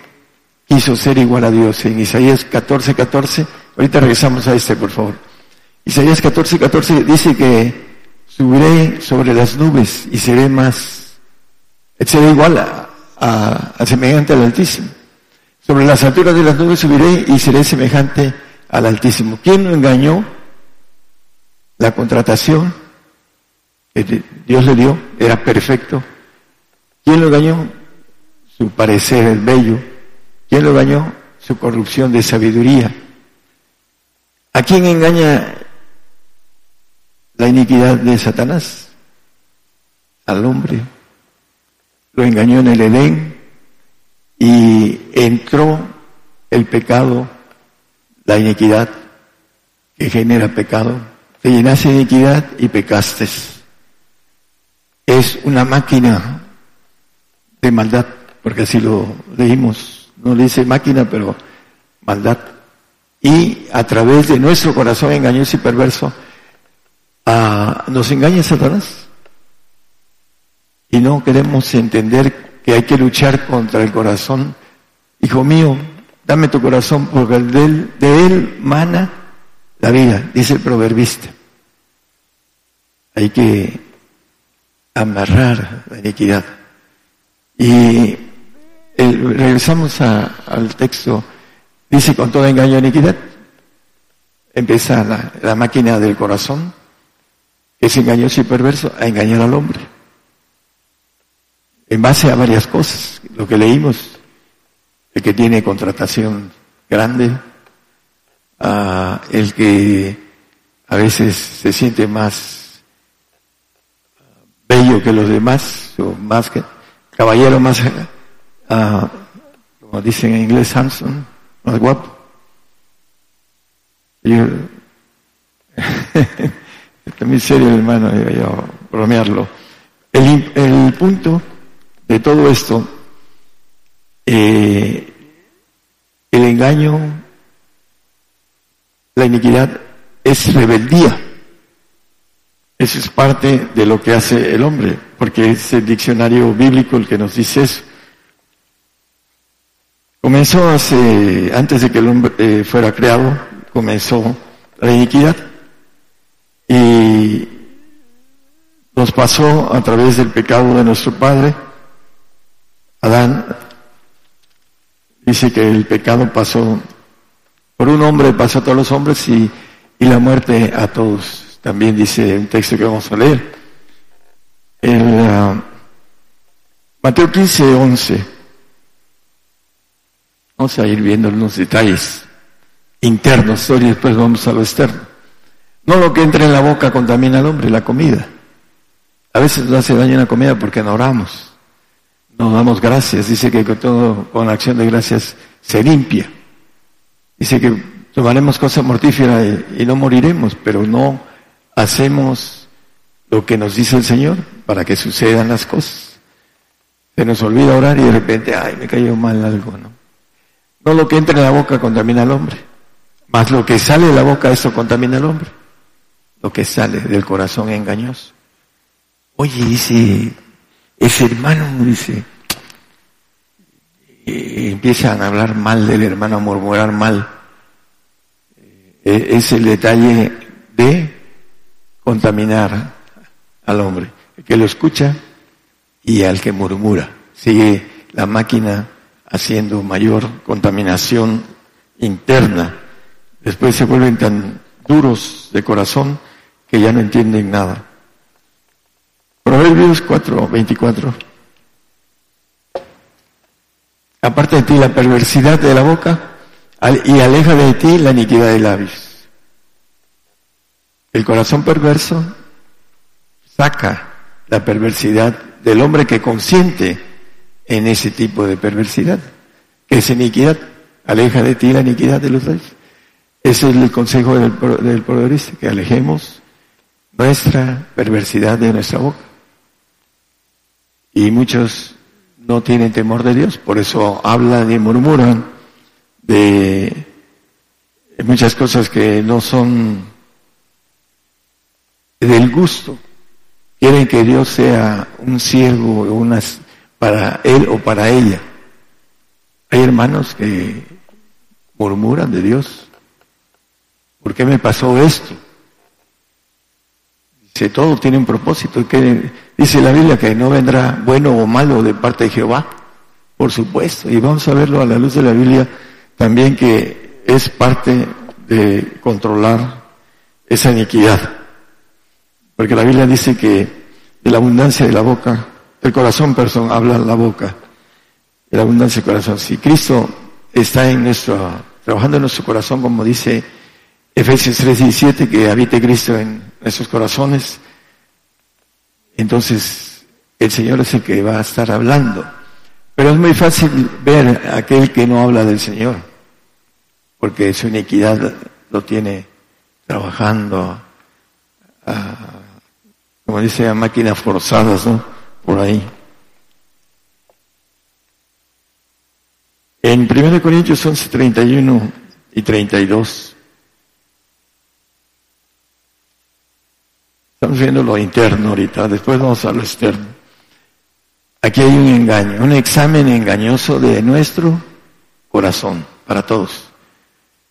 quiso 0.67 0.95
ser 0.95 1.19
igual 1.19 1.43
a 1.43 1.51
Dios? 1.51 1.85
En 1.85 1.99
Isaías 1.99 2.45
14, 2.45 2.95
14, 2.95 3.45
ahorita 3.77 3.99
regresamos 3.99 4.47
a 4.47 4.55
este, 4.55 4.75
por 4.75 4.89
favor. 4.89 5.13
Isaías 5.85 6.19
14, 6.19 6.57
14 6.57 7.03
dice 7.03 7.35
que 7.35 7.93
subiré 8.25 8.99
sobre 8.99 9.35
las 9.35 9.55
nubes 9.55 10.07
y 10.11 10.17
seré 10.17 10.49
más, 10.49 11.17
seré 11.99 12.31
igual 12.31 12.57
a, 12.57 13.85
semejante 13.85 14.33
al 14.33 14.45
Altísimo. 14.45 14.87
Sobre 15.65 15.85
las 15.85 16.03
alturas 16.03 16.33
de 16.33 16.43
las 16.43 16.57
nubes 16.57 16.79
subiré 16.79 17.23
y 17.27 17.37
seré 17.37 17.63
semejante 17.63 18.33
al 18.69 18.87
Altísimo. 18.87 19.37
¿Quién 19.43 19.63
lo 19.63 19.73
engañó? 19.75 20.25
La 21.77 21.91
contratación 21.91 22.82
Dios 23.93 24.65
le 24.65 24.75
dio 24.75 24.97
era 25.19 25.43
perfecto. 25.43 26.03
¿Quién 27.03 27.21
lo 27.21 27.27
engañó? 27.27 27.69
Su 28.57 28.69
parecer 28.69 29.25
el 29.25 29.39
bello. 29.39 29.79
¿Quién 30.49 30.63
lo 30.63 30.71
engañó? 30.71 31.13
Su 31.39 31.57
corrupción 31.57 32.11
de 32.11 32.23
sabiduría. 32.23 32.93
¿A 34.53 34.63
quién 34.63 34.85
engaña 34.85 35.55
la 37.35 37.47
iniquidad 37.47 37.97
de 37.97 38.17
Satanás? 38.17 38.89
Al 40.25 40.45
hombre. 40.45 40.79
Lo 42.13 42.23
engañó 42.23 42.59
en 42.59 42.67
el 42.67 42.81
Edén 42.81 43.37
y 44.39 44.99
entró 45.13 45.79
el 46.49 46.65
pecado, 46.65 47.27
la 48.25 48.37
iniquidad 48.37 48.89
que 49.97 50.09
genera 50.09 50.47
pecado 50.47 51.13
te 51.43 51.51
llenaste 51.51 51.89
de 51.89 51.95
iniquidad 51.95 52.45
y 52.57 52.69
pecaste. 52.69 53.27
Es 55.05 55.39
una 55.43 55.65
máquina 55.65 56.41
de 57.61 57.71
maldad, 57.71 58.05
porque 58.41 58.63
así 58.63 58.79
lo 58.79 59.07
leímos, 59.37 60.11
no 60.23 60.35
le 60.35 60.43
dice 60.43 60.65
máquina, 60.65 61.09
pero 61.09 61.35
maldad. 62.01 62.37
Y 63.21 63.67
a 63.71 63.83
través 63.85 64.27
de 64.27 64.39
nuestro 64.39 64.73
corazón 64.73 65.11
engañoso 65.13 65.55
y 65.55 65.59
perverso, 65.59 66.11
ah, 67.25 67.85
nos 67.87 68.11
engaña 68.11 68.43
Satanás. 68.43 69.07
Y 70.89 70.99
no 70.99 71.23
queremos 71.23 71.73
entender 71.73 72.61
que 72.63 72.73
hay 72.73 72.83
que 72.83 72.97
luchar 72.97 73.47
contra 73.47 73.81
el 73.81 73.91
corazón. 73.91 74.55
Hijo 75.19 75.43
mío, 75.43 75.77
dame 76.25 76.49
tu 76.49 76.61
corazón 76.61 77.07
porque 77.07 77.39
de 77.39 77.65
él, 77.65 77.91
de 77.99 78.25
él 78.25 78.57
mana 78.61 79.09
la 79.79 79.91
vida, 79.91 80.29
dice 80.33 80.53
el 80.53 80.59
proverbista. 80.59 81.29
Hay 83.15 83.29
que 83.29 83.79
amarrar 84.93 85.83
la 85.89 85.99
iniquidad. 85.99 86.43
Y 87.57 88.17
regresamos 88.97 89.99
al 90.01 90.75
texto, 90.75 91.23
dice 91.89 92.15
con 92.15 92.31
todo 92.31 92.45
engaño 92.45 92.77
iniquidad. 92.77 93.15
Empieza 94.53 95.03
la, 95.03 95.31
la 95.41 95.55
máquina 95.55 95.99
del 95.99 96.15
corazón, 96.15 96.73
que 97.79 97.87
es 97.87 97.97
engañoso 97.97 98.41
y 98.41 98.43
perverso, 98.43 98.93
a 98.99 99.07
engañar 99.07 99.41
al 99.41 99.53
hombre. 99.53 99.79
En 101.87 102.01
base 102.01 102.31
a 102.31 102.35
varias 102.35 102.67
cosas, 102.67 103.21
lo 103.35 103.47
que 103.47 103.57
leímos, 103.57 104.19
el 105.13 105.21
que 105.21 105.33
tiene 105.33 105.63
contratación 105.63 106.51
grande, 106.89 107.31
el 109.31 109.53
que 109.53 110.17
a 110.87 110.95
veces 110.95 111.35
se 111.35 111.73
siente 111.73 112.07
más 112.07 112.62
bello 114.67 115.01
que 115.01 115.13
los 115.13 115.27
demás, 115.27 115.93
o 115.97 116.13
más 116.13 116.49
que 116.49 116.63
caballero 117.11 117.59
más, 117.59 117.81
uh, 117.81 119.07
como 119.79 120.01
dicen 120.01 120.33
en 120.33 120.41
inglés, 120.43 120.69
Samson, 120.69 121.25
más 121.63 121.79
guapo. 121.79 122.17
Yo, 124.23 124.45
muy 127.25 127.39
serio 127.39 127.69
hermano, 127.69 128.11
yo 128.29 128.65
bromearlo. 128.91 129.47
El, 130.11 130.51
el 130.55 130.93
punto 130.93 131.41
de 132.07 132.19
todo 132.19 132.49
esto, 132.49 132.87
eh, 134.25 135.13
el 136.31 136.43
engaño, 136.43 136.99
la 139.15 139.25
iniquidad 139.25 139.81
es 140.23 140.53
rebeldía. 140.53 141.19
Eso 142.83 142.99
es 142.99 143.07
parte 143.07 143.69
de 143.73 143.85
lo 143.85 144.01
que 144.01 144.11
hace 144.11 144.53
el 144.53 144.61
hombre, 144.61 144.99
porque 145.17 145.51
es 145.51 145.71
el 145.71 145.85
diccionario 145.85 146.53
bíblico 146.53 146.97
el 146.97 147.07
que 147.07 147.17
nos 147.17 147.33
dice 147.33 147.63
eso. 147.63 147.81
Comenzó 150.19 150.67
hace, 150.67 151.49
antes 151.55 151.79
de 151.79 151.89
que 151.89 151.99
el 151.99 152.09
hombre 152.09 152.33
eh, 152.37 152.63
fuera 152.65 152.91
creado, 152.91 153.39
comenzó 153.71 154.35
la 154.79 154.91
iniquidad 154.91 155.33
y 156.67 157.47
nos 158.93 159.13
pasó 159.13 159.73
a 159.73 159.81
través 159.81 160.17
del 160.17 160.27
pecado 160.27 160.75
de 160.75 160.83
nuestro 160.83 161.13
padre. 161.13 161.55
Adán 162.99 163.45
dice 165.25 165.53
que 165.53 165.71
el 165.71 165.85
pecado 165.85 166.33
pasó 166.33 166.81
por 167.77 167.87
un 167.87 168.01
hombre, 168.01 168.33
pasó 168.33 168.59
a 168.59 168.61
todos 168.61 168.75
los 168.75 168.91
hombres 168.91 169.25
y, 169.29 169.49
y 169.99 170.05
la 170.05 170.19
muerte 170.19 170.73
a 170.75 170.87
todos. 170.87 171.42
También 171.63 171.95
dice 171.95 172.37
un 172.37 172.47
texto 172.47 172.77
que 172.77 172.83
vamos 172.83 173.09
a 173.09 173.15
leer. 173.15 173.55
El, 174.81 175.01
uh, 175.01 175.61
Mateo 177.01 177.31
15, 177.31 177.63
11. 177.73 178.25
Vamos 180.57 180.77
a 180.77 180.85
ir 180.85 181.01
viendo 181.01 181.29
unos 181.29 181.55
detalles 181.55 182.25
internos 182.99 183.69
y 183.69 183.79
después 183.79 184.13
vamos 184.13 184.45
a 184.45 184.51
lo 184.51 184.59
externo. 184.59 185.03
No 185.85 185.95
lo 185.95 186.11
que 186.11 186.21
entra 186.21 186.43
en 186.43 186.51
la 186.51 186.59
boca 186.59 186.91
contamina 186.91 187.39
al 187.39 187.45
hombre, 187.45 187.69
la 187.69 187.81
comida. 187.85 188.27
A 189.31 189.39
veces 189.39 189.63
nos 189.63 189.79
hace 189.79 189.95
daño 189.95 190.17
la 190.17 190.25
comida 190.25 190.59
porque 190.59 190.83
no 190.83 190.93
oramos. 190.93 191.53
No 192.37 192.51
damos 192.51 192.81
gracias. 192.81 193.29
Dice 193.29 193.49
que 193.49 193.63
con 193.63 193.77
todo, 193.77 194.29
con 194.33 194.49
acción 194.49 194.77
de 194.77 194.85
gracias 194.87 195.37
se 195.61 195.81
limpia. 195.81 196.29
Dice 197.37 197.61
que 197.61 197.81
tomaremos 198.13 198.59
cosas 198.59 198.83
mortíferas 198.83 199.59
y 199.77 199.85
no 199.85 199.95
moriremos, 199.95 200.57
pero 200.61 200.85
no 200.85 201.31
hacemos 201.75 202.67
lo 203.29 203.45
que 203.45 203.57
nos 203.57 203.75
dice 203.75 203.97
el 203.97 204.03
Señor 204.03 204.37
para 204.65 204.85
que 204.85 204.95
sucedan 204.95 205.49
las 205.49 205.65
cosas. 205.65 206.19
Se 207.15 207.25
nos 207.25 207.41
olvida 207.41 207.77
orar 207.77 207.97
y 207.97 208.03
de 208.03 208.11
repente, 208.11 208.55
ay, 208.55 208.75
me 208.75 208.87
cayó 208.87 209.15
mal 209.15 209.43
algo, 209.43 209.77
¿no? 209.77 209.91
No 210.85 210.93
lo 210.93 211.07
que 211.07 211.17
entra 211.17 211.37
en 211.37 211.43
la 211.43 211.51
boca 211.51 211.79
contamina 211.79 212.23
al 212.23 212.31
hombre, 212.31 212.57
más 213.27 213.49
lo 213.51 213.65
que 213.65 213.79
sale 213.79 214.07
de 214.07 214.13
la 214.13 214.23
boca, 214.23 214.51
eso 214.51 214.73
contamina 214.73 215.17
al 215.17 215.25
hombre. 215.25 215.49
Lo 216.41 216.51
que 216.51 216.65
sale 216.65 216.99
del 216.99 217.23
corazón 217.23 217.69
engañoso. 217.69 218.33
Oye, 219.37 219.63
dice, 219.63 220.33
ese 220.97 221.25
hermano, 221.25 221.85
dice, 221.85 222.21
y 224.25 224.71
empiezan 224.71 225.21
a 225.21 225.27
hablar 225.27 225.55
mal 225.55 225.87
del 225.87 226.03
hermano, 226.03 226.35
a 226.35 226.39
murmurar 226.39 226.91
mal. 226.91 227.27
Eh, 229.05 229.27
es 229.31 229.51
el 229.53 229.63
detalle 229.63 230.31
de 230.75 231.22
contaminar 232.03 232.93
al 233.65 233.81
hombre, 233.81 234.11
el 234.37 234.43
que 234.43 234.57
lo 234.57 234.65
escucha 234.65 235.15
y 236.03 236.23
al 236.23 236.41
que 236.41 236.51
murmura. 236.51 237.09
Sigue 237.33 238.05
la 238.11 238.25
máquina 238.25 238.87
haciendo 239.29 239.81
mayor 239.81 240.41
contaminación 240.43 241.43
interna. 241.99 242.75
Después 243.41 243.75
se 243.75 243.85
vuelven 243.85 244.17
tan 244.17 244.59
duros 244.87 245.49
de 245.51 245.63
corazón 245.63 246.19
que 246.67 246.79
ya 246.79 246.91
no 246.91 246.99
entienden 246.99 247.49
nada. 247.49 247.83
Proverbios 249.43 250.01
4, 250.01 250.47
24. 250.47 251.13
Aparte 254.21 254.55
de 254.57 254.61
ti 254.61 254.75
la 254.75 254.89
perversidad 254.89 255.59
de 255.59 255.73
la 255.73 255.81
boca 255.81 256.31
y 257.05 257.19
aleja 257.19 257.55
de 257.55 257.73
ti 257.73 257.97
la 257.97 258.11
iniquidad 258.11 258.47
de 258.47 258.59
labios. 258.59 259.12
El 261.13 261.23
corazón 261.23 261.63
perverso 261.63 262.23
saca 263.55 264.09
la 264.47 264.65
perversidad 264.65 265.37
del 265.63 265.81
hombre 265.81 266.07
que 266.07 266.19
consiente 266.19 266.99
en 267.65 267.85
ese 267.85 268.09
tipo 268.09 268.47
de 268.47 268.57
perversidad, 268.57 269.19
que 269.87 269.99
es 269.99 270.09
iniquidad, 270.09 270.57
aleja 271.05 271.43
de 271.43 271.53
ti 271.53 271.71
la 271.71 271.81
iniquidad 271.81 272.19
de 272.19 272.31
los 272.31 272.43
reyes. 272.43 272.73
Ese 273.43 273.69
es 273.69 273.75
el 273.75 273.91
consejo 273.91 274.35
del, 274.35 274.59
del 274.81 275.03
que 275.59 275.67
alejemos 275.67 276.41
nuestra 277.11 277.87
perversidad 277.95 278.57
de 278.57 278.73
nuestra 278.73 278.97
boca. 278.97 279.19
Y 281.13 281.29
muchos 281.29 281.93
no 282.39 282.63
tienen 282.63 282.91
temor 282.91 283.21
de 283.21 283.35
Dios, 283.35 283.59
por 283.59 283.77
eso 283.77 284.19
hablan 284.23 284.71
y 284.71 284.79
murmuran 284.79 285.45
de 286.23 287.05
muchas 288.25 288.55
cosas 288.55 288.89
que 288.89 289.21
no 289.21 289.39
son 289.39 290.12
del 292.25 292.49
gusto. 292.51 292.97
Quieren 293.79 294.07
que 294.07 294.23
Dios 294.23 294.49
sea 294.49 295.07
un 295.19 295.39
siervo 295.39 296.03
unas, 296.03 296.59
para 296.97 297.41
él 297.43 297.67
o 297.69 297.77
para 297.79 298.09
ella. 298.09 298.39
Hay 299.69 299.81
hermanos 299.81 300.35
que 300.35 300.83
murmuran 301.77 302.31
de 302.31 302.41
Dios. 302.41 302.87
¿Por 304.21 304.33
qué 304.33 304.45
me 304.45 304.57
pasó 304.57 304.97
esto? 304.97 305.35
Dice, 307.41 307.69
todo 307.69 307.97
tiene 307.97 308.17
un 308.17 308.25
propósito. 308.25 308.87
que 308.87 309.31
dice 309.57 309.81
la 309.81 309.91
Biblia 309.91 310.17
que 310.17 310.33
no 310.33 310.49
vendrá 310.49 311.01
bueno 311.03 311.37
o 311.37 311.45
malo 311.45 311.83
de 311.83 311.93
parte 311.93 312.25
de 312.25 312.29
Jehová. 312.29 312.65
Por 313.35 313.51
supuesto. 313.51 314.09
Y 314.09 314.21
vamos 314.21 314.47
a 314.47 314.53
verlo 314.53 314.81
a 314.81 314.85
la 314.85 314.97
luz 314.97 315.15
de 315.15 315.23
la 315.23 315.33
Biblia 315.33 315.67
también 316.15 316.55
que 316.55 317.21
es 317.25 317.49
parte 317.49 318.07
de 318.47 318.93
controlar 319.01 319.83
esa 320.47 320.71
iniquidad. 320.71 321.42
Porque 322.55 322.75
la 322.75 322.83
Biblia 322.83 323.07
dice 323.07 323.35
que 323.35 323.67
de 324.21 324.31
la 324.31 324.37
abundancia 324.37 324.85
de 324.85 324.93
la 324.93 325.01
boca, 325.01 325.47
el 325.81 325.91
corazón, 325.91 326.33
perdón, 326.33 326.71
habla 326.71 326.97
la 326.97 327.15
boca. 327.15 327.55
De 328.49 328.57
la 328.57 328.63
abundancia 328.63 329.01
del 329.01 329.11
corazón. 329.11 329.39
Si 329.39 329.57
Cristo 329.57 330.09
está 330.53 330.89
en 330.89 331.03
nuestro, 331.03 331.51
trabajando 331.83 332.17
en 332.17 332.21
nuestro 332.21 332.45
corazón, 332.45 332.81
como 332.81 333.03
dice 333.03 333.43
Efesios 334.15 334.59
3:17, 334.59 335.27
que 335.27 335.49
habite 335.49 335.81
Cristo 335.81 336.17
en 336.17 336.53
nuestros 336.61 336.87
corazones, 336.87 337.59
entonces 339.17 340.05
el 340.39 340.51
Señor 340.51 340.81
es 340.81 340.93
el 340.93 341.01
que 341.01 341.21
va 341.21 341.37
a 341.37 341.41
estar 341.41 341.69
hablando. 341.71 342.25
Pero 342.95 343.09
es 343.09 343.17
muy 343.17 343.33
fácil 343.33 343.89
ver 344.03 344.49
a 344.53 344.57
aquel 344.57 344.91
que 344.91 345.07
no 345.07 345.21
habla 345.21 345.43
del 345.43 345.59
Señor, 345.59 345.95
porque 347.17 347.53
su 347.53 347.67
iniquidad 347.67 348.33
lo 348.69 348.83
tiene 348.83 349.25
trabajando 349.87 350.79
como 353.25 353.39
dice, 353.39 353.67
a 353.67 353.73
máquinas 353.73 354.19
forzadas, 354.19 354.85
¿no? 354.85 355.03
Por 355.45 355.59
ahí. 355.59 355.81
En 359.81 360.07
1 360.09 360.41
Corintios 360.41 360.85
11, 360.85 361.09
31 361.09 361.91
y 362.33 362.41
32, 362.41 363.35
estamos 367.33 367.59
viendo 367.59 367.83
lo 367.83 367.97
interno 367.97 368.49
ahorita, 368.49 368.87
después 368.87 369.19
vamos 369.19 369.43
a 369.43 369.51
lo 369.51 369.61
externo. 369.61 370.05
Aquí 371.41 371.59
hay 371.59 371.67
un 371.67 371.87
engaño, 371.87 372.41
un 372.41 372.53
examen 372.53 373.09
engañoso 373.09 373.77
de 373.77 374.01
nuestro 374.01 374.61
corazón 375.27 375.85
para 376.07 376.25
todos. 376.25 376.69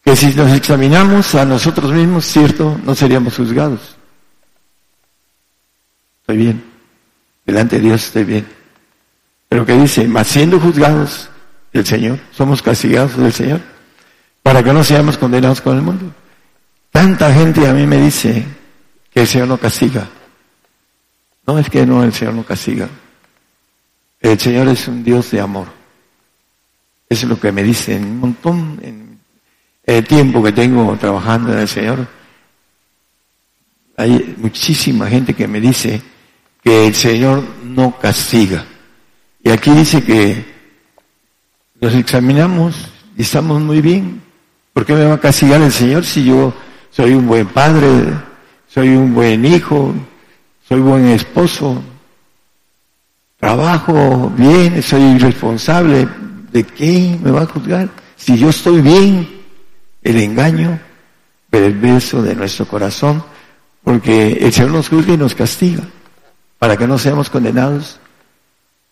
Que 0.03 0.17
si 0.17 0.35
nos 0.35 0.51
examinamos 0.53 1.35
a 1.35 1.45
nosotros 1.45 1.93
mismos, 1.93 2.25
cierto, 2.25 2.81
no 2.83 2.95
seríamos 2.95 3.37
juzgados. 3.37 3.97
Bien. 6.37 6.63
Delante 7.45 7.77
de 7.77 7.83
Dios 7.83 8.05
estoy 8.07 8.25
bien. 8.25 8.47
Pero 9.49 9.67
que 9.67 9.75
dice, 9.75 10.07
más 10.09 10.29
siendo 10.29 10.59
juzgados 10.59 11.29
del 11.73 11.85
Señor, 11.85 12.19
somos 12.31 12.63
castigados 12.63 13.17
del 13.17 13.33
Señor, 13.33 13.61
para 14.43 14.63
que 14.63 14.73
no 14.73 14.85
seamos 14.85 15.19
condenados 15.19 15.61
con 15.61 15.77
el 15.77 15.83
mundo. 15.83 16.13
Tanta 16.91 17.33
gente 17.33 17.67
a 17.67 17.73
mí 17.73 17.87
me 17.87 17.99
dice 18.01 18.45
que 19.13 19.21
el 19.21 19.27
Señor 19.27 19.49
no 19.49 19.59
castiga. 19.59 20.09
No 21.47 21.59
es 21.59 21.69
que 21.69 21.85
no, 21.85 22.03
el 22.05 22.13
Señor 22.13 22.35
no 22.35 22.45
castiga. 22.45 22.89
El 24.21 24.39
Señor 24.39 24.69
es 24.69 24.87
un 24.89 25.03
Dios 25.03 25.31
de 25.33 25.41
amor. 25.41 25.67
Es 27.09 27.25
lo 27.25 27.39
que 27.39 27.53
me 27.53 27.63
dicen 27.63 28.05
un 28.05 28.21
montón 28.21 28.81
en 28.83 29.21
el 29.85 30.07
tiempo 30.07 30.43
que 30.43 30.53
tengo 30.53 30.97
trabajando 30.97 31.53
en 31.53 31.59
el 31.59 31.69
Señor. 31.69 32.07
Hay 33.97 34.35
muchísima 34.39 35.09
gente 35.09 35.35
que 35.35 35.47
me 35.49 35.61
dice 35.61 36.01
que 36.63 36.87
el 36.87 36.95
Señor 36.95 37.43
no 37.65 37.99
castiga. 37.99 38.65
Y 39.43 39.51
aquí 39.51 39.71
dice 39.73 40.03
que 40.03 40.45
nos 41.81 41.95
examinamos 41.95 42.77
y 43.17 43.23
estamos 43.23 43.61
muy 43.61 43.81
bien. 43.81 44.23
¿Por 44.73 44.87
qué 44.87 44.95
me 44.95 45.05
va 45.05 45.15
a 45.15 45.21
castigar 45.21 45.61
el 45.61 45.73
Señor 45.73 46.05
si 46.05 46.25
yo 46.25 46.55
soy 46.91 47.13
un 47.13 47.27
buen 47.27 47.47
padre, 47.49 47.89
soy 48.69 48.91
un 48.91 49.13
buen 49.13 49.45
hijo, 49.45 49.93
soy 50.67 50.81
buen 50.81 51.09
esposo, 51.09 51.83
trabajo 53.39 54.33
bien, 54.37 54.81
soy 54.83 55.19
responsable? 55.19 56.09
¿De 56.53 56.65
qué 56.65 57.19
me 57.23 57.31
va 57.31 57.43
a 57.43 57.47
juzgar? 57.47 57.89
Si 58.17 58.39
yo 58.39 58.51
estoy 58.51 58.81
bien, 58.81 59.29
el 60.03 60.17
engaño 60.19 60.79
perverso 61.51 62.23
de 62.23 62.35
nuestro 62.35 62.67
corazón, 62.67 63.23
porque 63.83 64.33
el 64.41 64.53
Señor 64.53 64.71
nos 64.71 64.89
juzga 64.89 65.15
y 65.15 65.19
nos 65.19 65.35
castiga, 65.35 65.83
para 66.63 66.77
que 66.77 66.87
no 66.87 66.97
seamos 66.97 67.29
condenados 67.29 67.99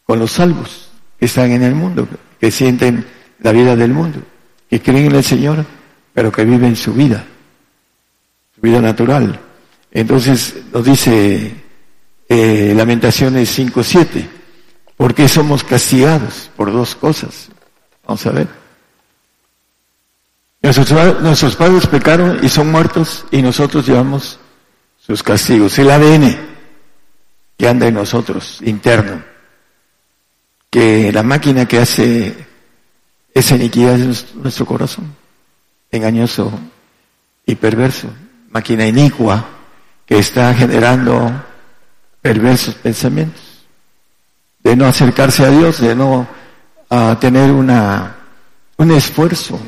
con 0.02 0.18
los 0.18 0.32
salvos 0.32 0.90
que 1.20 1.26
están 1.26 1.52
en 1.52 1.62
el 1.62 1.72
mundo, 1.72 2.08
que 2.40 2.50
sienten 2.50 3.06
la 3.38 3.52
vida 3.52 3.76
del 3.76 3.92
mundo, 3.92 4.18
que 4.68 4.82
creen 4.82 5.06
en 5.06 5.14
el 5.14 5.22
Señor, 5.22 5.64
pero 6.12 6.32
que 6.32 6.44
viven 6.44 6.74
su 6.74 6.92
vida, 6.92 7.24
su 8.56 8.60
vida 8.60 8.80
natural. 8.80 9.38
Entonces 9.92 10.56
nos 10.72 10.84
dice 10.84 11.54
eh, 12.28 12.72
Lamentaciones 12.74 13.56
5.7, 13.56 14.26
¿por 14.96 15.14
qué 15.14 15.28
somos 15.28 15.62
castigados? 15.62 16.50
Por 16.56 16.72
dos 16.72 16.96
cosas. 16.96 17.50
Vamos 18.04 18.26
a 18.26 18.30
ver. 18.32 18.48
Nuestros, 20.60 21.22
nuestros 21.22 21.54
padres 21.54 21.86
pecaron 21.86 22.40
y 22.42 22.48
son 22.48 22.72
muertos 22.72 23.26
y 23.30 23.40
nosotros 23.40 23.86
llevamos 23.86 24.40
sus 24.98 25.22
castigos. 25.22 25.78
El 25.78 25.92
ADN 25.92 26.49
que 27.60 27.68
anda 27.68 27.86
en 27.86 27.92
nosotros, 27.92 28.58
interno 28.62 29.22
que 30.70 31.12
la 31.12 31.22
máquina 31.22 31.68
que 31.68 31.78
hace 31.78 32.34
esa 33.34 33.56
iniquidad 33.56 34.00
es 34.00 34.34
nuestro 34.34 34.64
corazón, 34.64 35.14
engañoso 35.90 36.50
y 37.44 37.56
perverso, 37.56 38.08
máquina 38.48 38.86
inicua 38.86 39.44
que 40.06 40.18
está 40.18 40.54
generando 40.54 41.44
perversos 42.22 42.76
pensamientos, 42.76 43.42
de 44.60 44.74
no 44.74 44.86
acercarse 44.86 45.44
a 45.44 45.50
Dios, 45.50 45.82
de 45.82 45.94
no 45.94 46.26
tener 47.20 47.50
una, 47.50 48.16
un 48.78 48.90
esfuerzo 48.92 49.60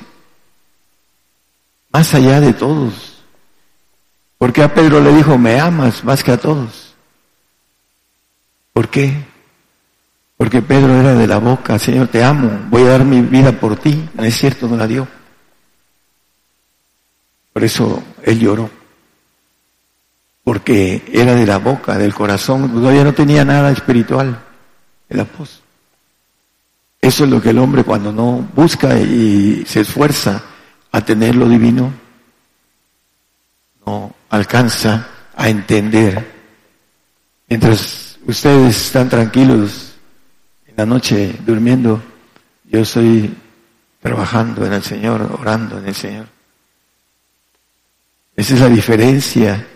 más 1.90 2.14
allá 2.14 2.40
de 2.40 2.54
todos. 2.54 3.22
Porque 4.38 4.62
a 4.62 4.72
Pedro 4.72 4.98
le 4.98 5.12
dijo, 5.14 5.36
me 5.36 5.60
amas 5.60 6.02
más 6.02 6.24
que 6.24 6.32
a 6.32 6.38
todos. 6.38 6.91
¿Por 8.72 8.88
qué? 8.88 9.12
Porque 10.36 10.62
Pedro 10.62 10.94
era 10.94 11.14
de 11.14 11.26
la 11.26 11.38
boca, 11.38 11.78
Señor, 11.78 12.08
te 12.08 12.24
amo, 12.24 12.66
voy 12.68 12.82
a 12.82 12.90
dar 12.90 13.04
mi 13.04 13.20
vida 13.20 13.52
por 13.52 13.76
ti. 13.76 14.08
Es 14.18 14.36
cierto, 14.36 14.66
no 14.66 14.76
la 14.76 14.86
dio. 14.86 15.06
Por 17.52 17.62
eso 17.62 18.02
él 18.22 18.40
lloró. 18.40 18.70
Porque 20.42 21.04
era 21.12 21.34
de 21.34 21.46
la 21.46 21.58
boca, 21.58 21.96
del 21.96 22.14
corazón, 22.14 22.72
todavía 22.72 23.04
no 23.04 23.14
tenía 23.14 23.44
nada 23.44 23.70
espiritual, 23.70 24.42
el 25.08 25.20
apóstol. 25.20 25.62
Eso 27.00 27.24
es 27.24 27.30
lo 27.30 27.40
que 27.40 27.50
el 27.50 27.58
hombre 27.58 27.84
cuando 27.84 28.12
no 28.12 28.48
busca 28.54 28.98
y 28.98 29.64
se 29.66 29.80
esfuerza 29.80 30.42
a 30.90 31.04
tener 31.04 31.34
lo 31.36 31.48
divino, 31.48 31.92
no 33.86 34.14
alcanza 34.30 35.08
a 35.36 35.48
entender. 35.48 36.32
Mientras 37.48 38.11
ustedes 38.26 38.86
están 38.86 39.08
tranquilos 39.08 39.94
en 40.66 40.74
la 40.76 40.86
noche 40.86 41.34
durmiendo, 41.44 42.02
yo 42.64 42.80
estoy 42.80 43.34
trabajando 44.00 44.64
en 44.66 44.72
el 44.72 44.82
Señor, 44.82 45.36
orando 45.40 45.78
en 45.78 45.86
el 45.86 45.94
Señor. 45.94 46.26
Esa 48.34 48.54
es 48.54 48.60
la 48.60 48.68
diferencia 48.68 49.66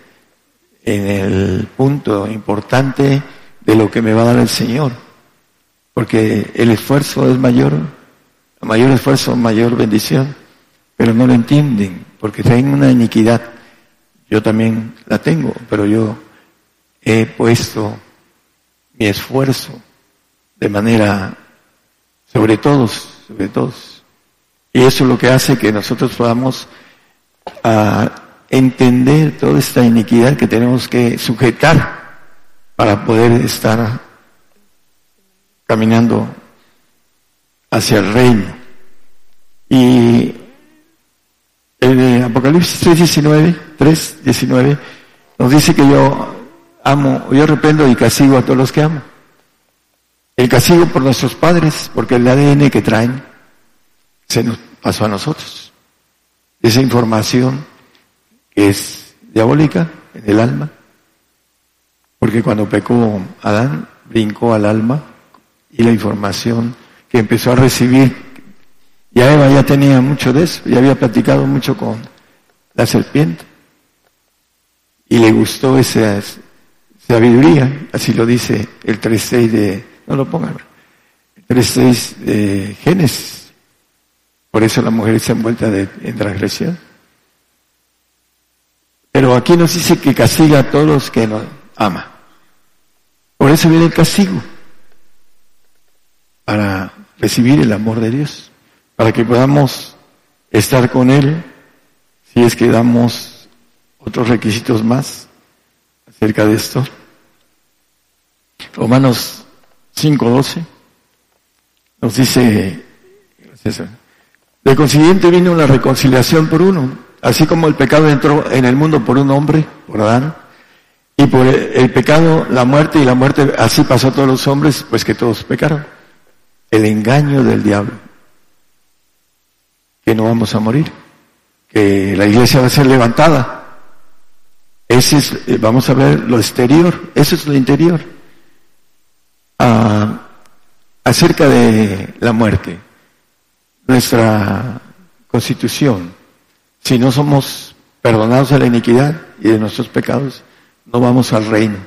en 0.82 1.06
el 1.06 1.66
punto 1.76 2.26
importante 2.26 3.22
de 3.60 3.74
lo 3.74 3.90
que 3.90 4.00
me 4.00 4.14
va 4.14 4.22
a 4.22 4.26
dar 4.26 4.38
el 4.38 4.48
Señor. 4.48 4.92
Porque 5.92 6.50
el 6.54 6.70
esfuerzo 6.70 7.30
es 7.30 7.38
mayor, 7.38 7.72
mayor 8.60 8.90
esfuerzo, 8.90 9.36
mayor 9.36 9.76
bendición, 9.76 10.34
pero 10.96 11.12
no 11.12 11.26
lo 11.26 11.34
entienden, 11.34 12.04
porque 12.18 12.42
tienen 12.42 12.68
una 12.68 12.90
iniquidad. 12.90 13.42
Yo 14.28 14.42
también 14.42 14.94
la 15.06 15.18
tengo, 15.18 15.52
pero 15.68 15.86
yo 15.86 16.16
he 17.02 17.26
puesto 17.26 17.96
mi 18.98 19.06
esfuerzo 19.06 19.72
de 20.56 20.68
manera 20.68 21.36
sobre 22.32 22.56
todos, 22.56 23.08
sobre 23.26 23.48
todos. 23.48 24.02
Y 24.72 24.82
eso 24.82 25.04
es 25.04 25.10
lo 25.10 25.18
que 25.18 25.30
hace 25.30 25.58
que 25.58 25.72
nosotros 25.72 26.12
podamos 26.14 26.68
ah, 27.64 28.10
entender 28.50 29.38
toda 29.38 29.58
esta 29.58 29.84
iniquidad 29.84 30.36
que 30.36 30.46
tenemos 30.46 30.88
que 30.88 31.18
sujetar 31.18 31.96
para 32.76 33.04
poder 33.04 33.32
estar 33.32 34.00
caminando 35.66 36.28
hacia 37.70 37.98
el 37.98 38.12
reino. 38.12 38.56
Y 39.68 40.34
el 41.80 42.22
Apocalipsis 42.22 42.86
3.19, 42.86 43.56
3.19 43.78 44.78
nos 45.38 45.50
dice 45.50 45.74
que 45.74 45.86
yo 45.88 46.35
amo, 46.86 47.28
yo 47.32 47.42
arrependo 47.42 47.88
y 47.88 47.96
castigo 47.96 48.38
a 48.38 48.42
todos 48.42 48.56
los 48.56 48.72
que 48.72 48.82
amo. 48.82 49.02
El 50.36 50.48
castigo 50.48 50.86
por 50.86 51.02
nuestros 51.02 51.34
padres, 51.34 51.90
porque 51.92 52.16
el 52.16 52.28
ADN 52.28 52.70
que 52.70 52.82
traen 52.82 53.22
se 54.28 54.44
nos 54.44 54.58
pasó 54.80 55.06
a 55.06 55.08
nosotros. 55.08 55.72
Esa 56.62 56.80
información 56.80 57.64
que 58.50 58.68
es 58.68 59.14
diabólica 59.32 59.88
en 60.14 60.30
el 60.30 60.40
alma, 60.40 60.70
porque 62.18 62.42
cuando 62.42 62.68
pecó 62.68 63.20
Adán, 63.42 63.88
brincó 64.04 64.54
al 64.54 64.64
alma 64.64 65.02
y 65.70 65.82
la 65.82 65.90
información 65.90 66.74
que 67.08 67.18
empezó 67.18 67.52
a 67.52 67.56
recibir, 67.56 68.14
ya 69.10 69.32
Eva 69.32 69.48
ya 69.48 69.64
tenía 69.64 70.00
mucho 70.00 70.32
de 70.32 70.44
eso, 70.44 70.62
ya 70.66 70.78
había 70.78 70.94
platicado 70.94 71.46
mucho 71.46 71.76
con 71.76 71.96
la 72.74 72.86
serpiente 72.86 73.44
y 75.08 75.18
le 75.18 75.32
gustó 75.32 75.78
esa 75.78 76.20
sabiduría, 77.06 77.88
así 77.92 78.12
lo 78.12 78.26
dice 78.26 78.68
el 78.84 79.00
3.6 79.00 79.50
de 79.50 79.84
no 80.06 80.16
lo 80.16 80.28
pongan. 80.28 80.56
3.6 81.48 82.16
de 82.16 82.76
Génesis. 82.82 83.52
Por 84.50 84.62
eso 84.62 84.82
la 84.82 84.90
mujer 84.90 85.14
está 85.16 85.32
envuelta 85.32 85.70
de, 85.70 85.88
en 86.02 86.16
transgresión. 86.16 86.78
Pero 89.12 89.34
aquí 89.34 89.56
nos 89.56 89.74
dice 89.74 89.98
que 89.98 90.14
castiga 90.14 90.60
a 90.60 90.70
todos 90.70 90.86
los 90.86 91.10
que 91.10 91.26
nos 91.26 91.42
ama. 91.76 92.12
Por 93.36 93.50
eso 93.50 93.68
viene 93.68 93.86
el 93.86 93.92
castigo. 93.92 94.42
Para 96.44 96.92
recibir 97.18 97.60
el 97.60 97.72
amor 97.72 98.00
de 98.00 98.10
Dios. 98.10 98.50
Para 98.94 99.12
que 99.12 99.24
podamos 99.24 99.96
estar 100.50 100.90
con 100.90 101.10
Él. 101.10 101.42
Si 102.32 102.42
es 102.42 102.56
que 102.56 102.68
damos 102.68 103.48
otros 103.98 104.28
requisitos 104.28 104.84
más 104.84 105.28
acerca 106.16 106.44
de 106.44 106.54
esto. 106.54 106.84
Romanos 108.74 109.44
5.12 109.94 110.64
nos 112.00 112.16
dice 112.16 112.82
De 114.62 114.76
consiguiente 114.76 115.30
vino 115.30 115.54
la 115.54 115.66
reconciliación 115.66 116.48
por 116.48 116.62
uno, 116.62 116.98
así 117.22 117.46
como 117.46 117.66
el 117.66 117.74
pecado 117.74 118.08
entró 118.08 118.50
en 118.50 118.64
el 118.64 118.76
mundo 118.76 119.04
por 119.04 119.18
un 119.18 119.30
hombre, 119.30 119.64
por 119.86 120.00
Adán, 120.00 120.34
y 121.16 121.26
por 121.26 121.46
el 121.46 121.90
pecado, 121.90 122.46
la 122.50 122.64
muerte 122.64 122.98
y 122.98 123.04
la 123.04 123.14
muerte, 123.14 123.54
así 123.56 123.82
pasó 123.84 124.08
a 124.08 124.12
todos 124.12 124.28
los 124.28 124.46
hombres, 124.46 124.84
pues 124.88 125.04
que 125.04 125.14
todos 125.14 125.44
pecaron. 125.44 125.86
El 126.70 126.84
engaño 126.84 127.42
del 127.42 127.62
diablo. 127.62 127.92
Que 130.04 130.14
no 130.14 130.24
vamos 130.24 130.54
a 130.54 130.60
morir. 130.60 130.92
Que 131.68 132.14
la 132.16 132.26
iglesia 132.26 132.60
va 132.60 132.66
a 132.66 132.70
ser 132.70 132.86
levantada. 132.86 133.55
Ese 134.88 135.16
es, 135.18 135.32
eh, 135.46 135.58
vamos 135.60 135.88
a 135.90 135.94
ver 135.94 136.20
lo 136.20 136.38
exterior, 136.38 137.10
eso 137.14 137.34
es 137.34 137.46
lo 137.46 137.54
interior. 137.54 138.00
Ah, 139.58 140.20
acerca 141.02 141.48
de 141.48 142.14
la 142.20 142.32
muerte, 142.32 142.78
nuestra 143.86 144.80
constitución, 145.26 146.12
si 146.80 146.98
no 146.98 147.10
somos 147.10 147.74
perdonados 148.00 148.50
de 148.50 148.58
la 148.58 148.66
iniquidad 148.66 149.20
y 149.40 149.48
de 149.48 149.58
nuestros 149.58 149.88
pecados, 149.88 150.44
no 150.84 151.00
vamos 151.00 151.32
al 151.32 151.46
reino. 151.46 151.78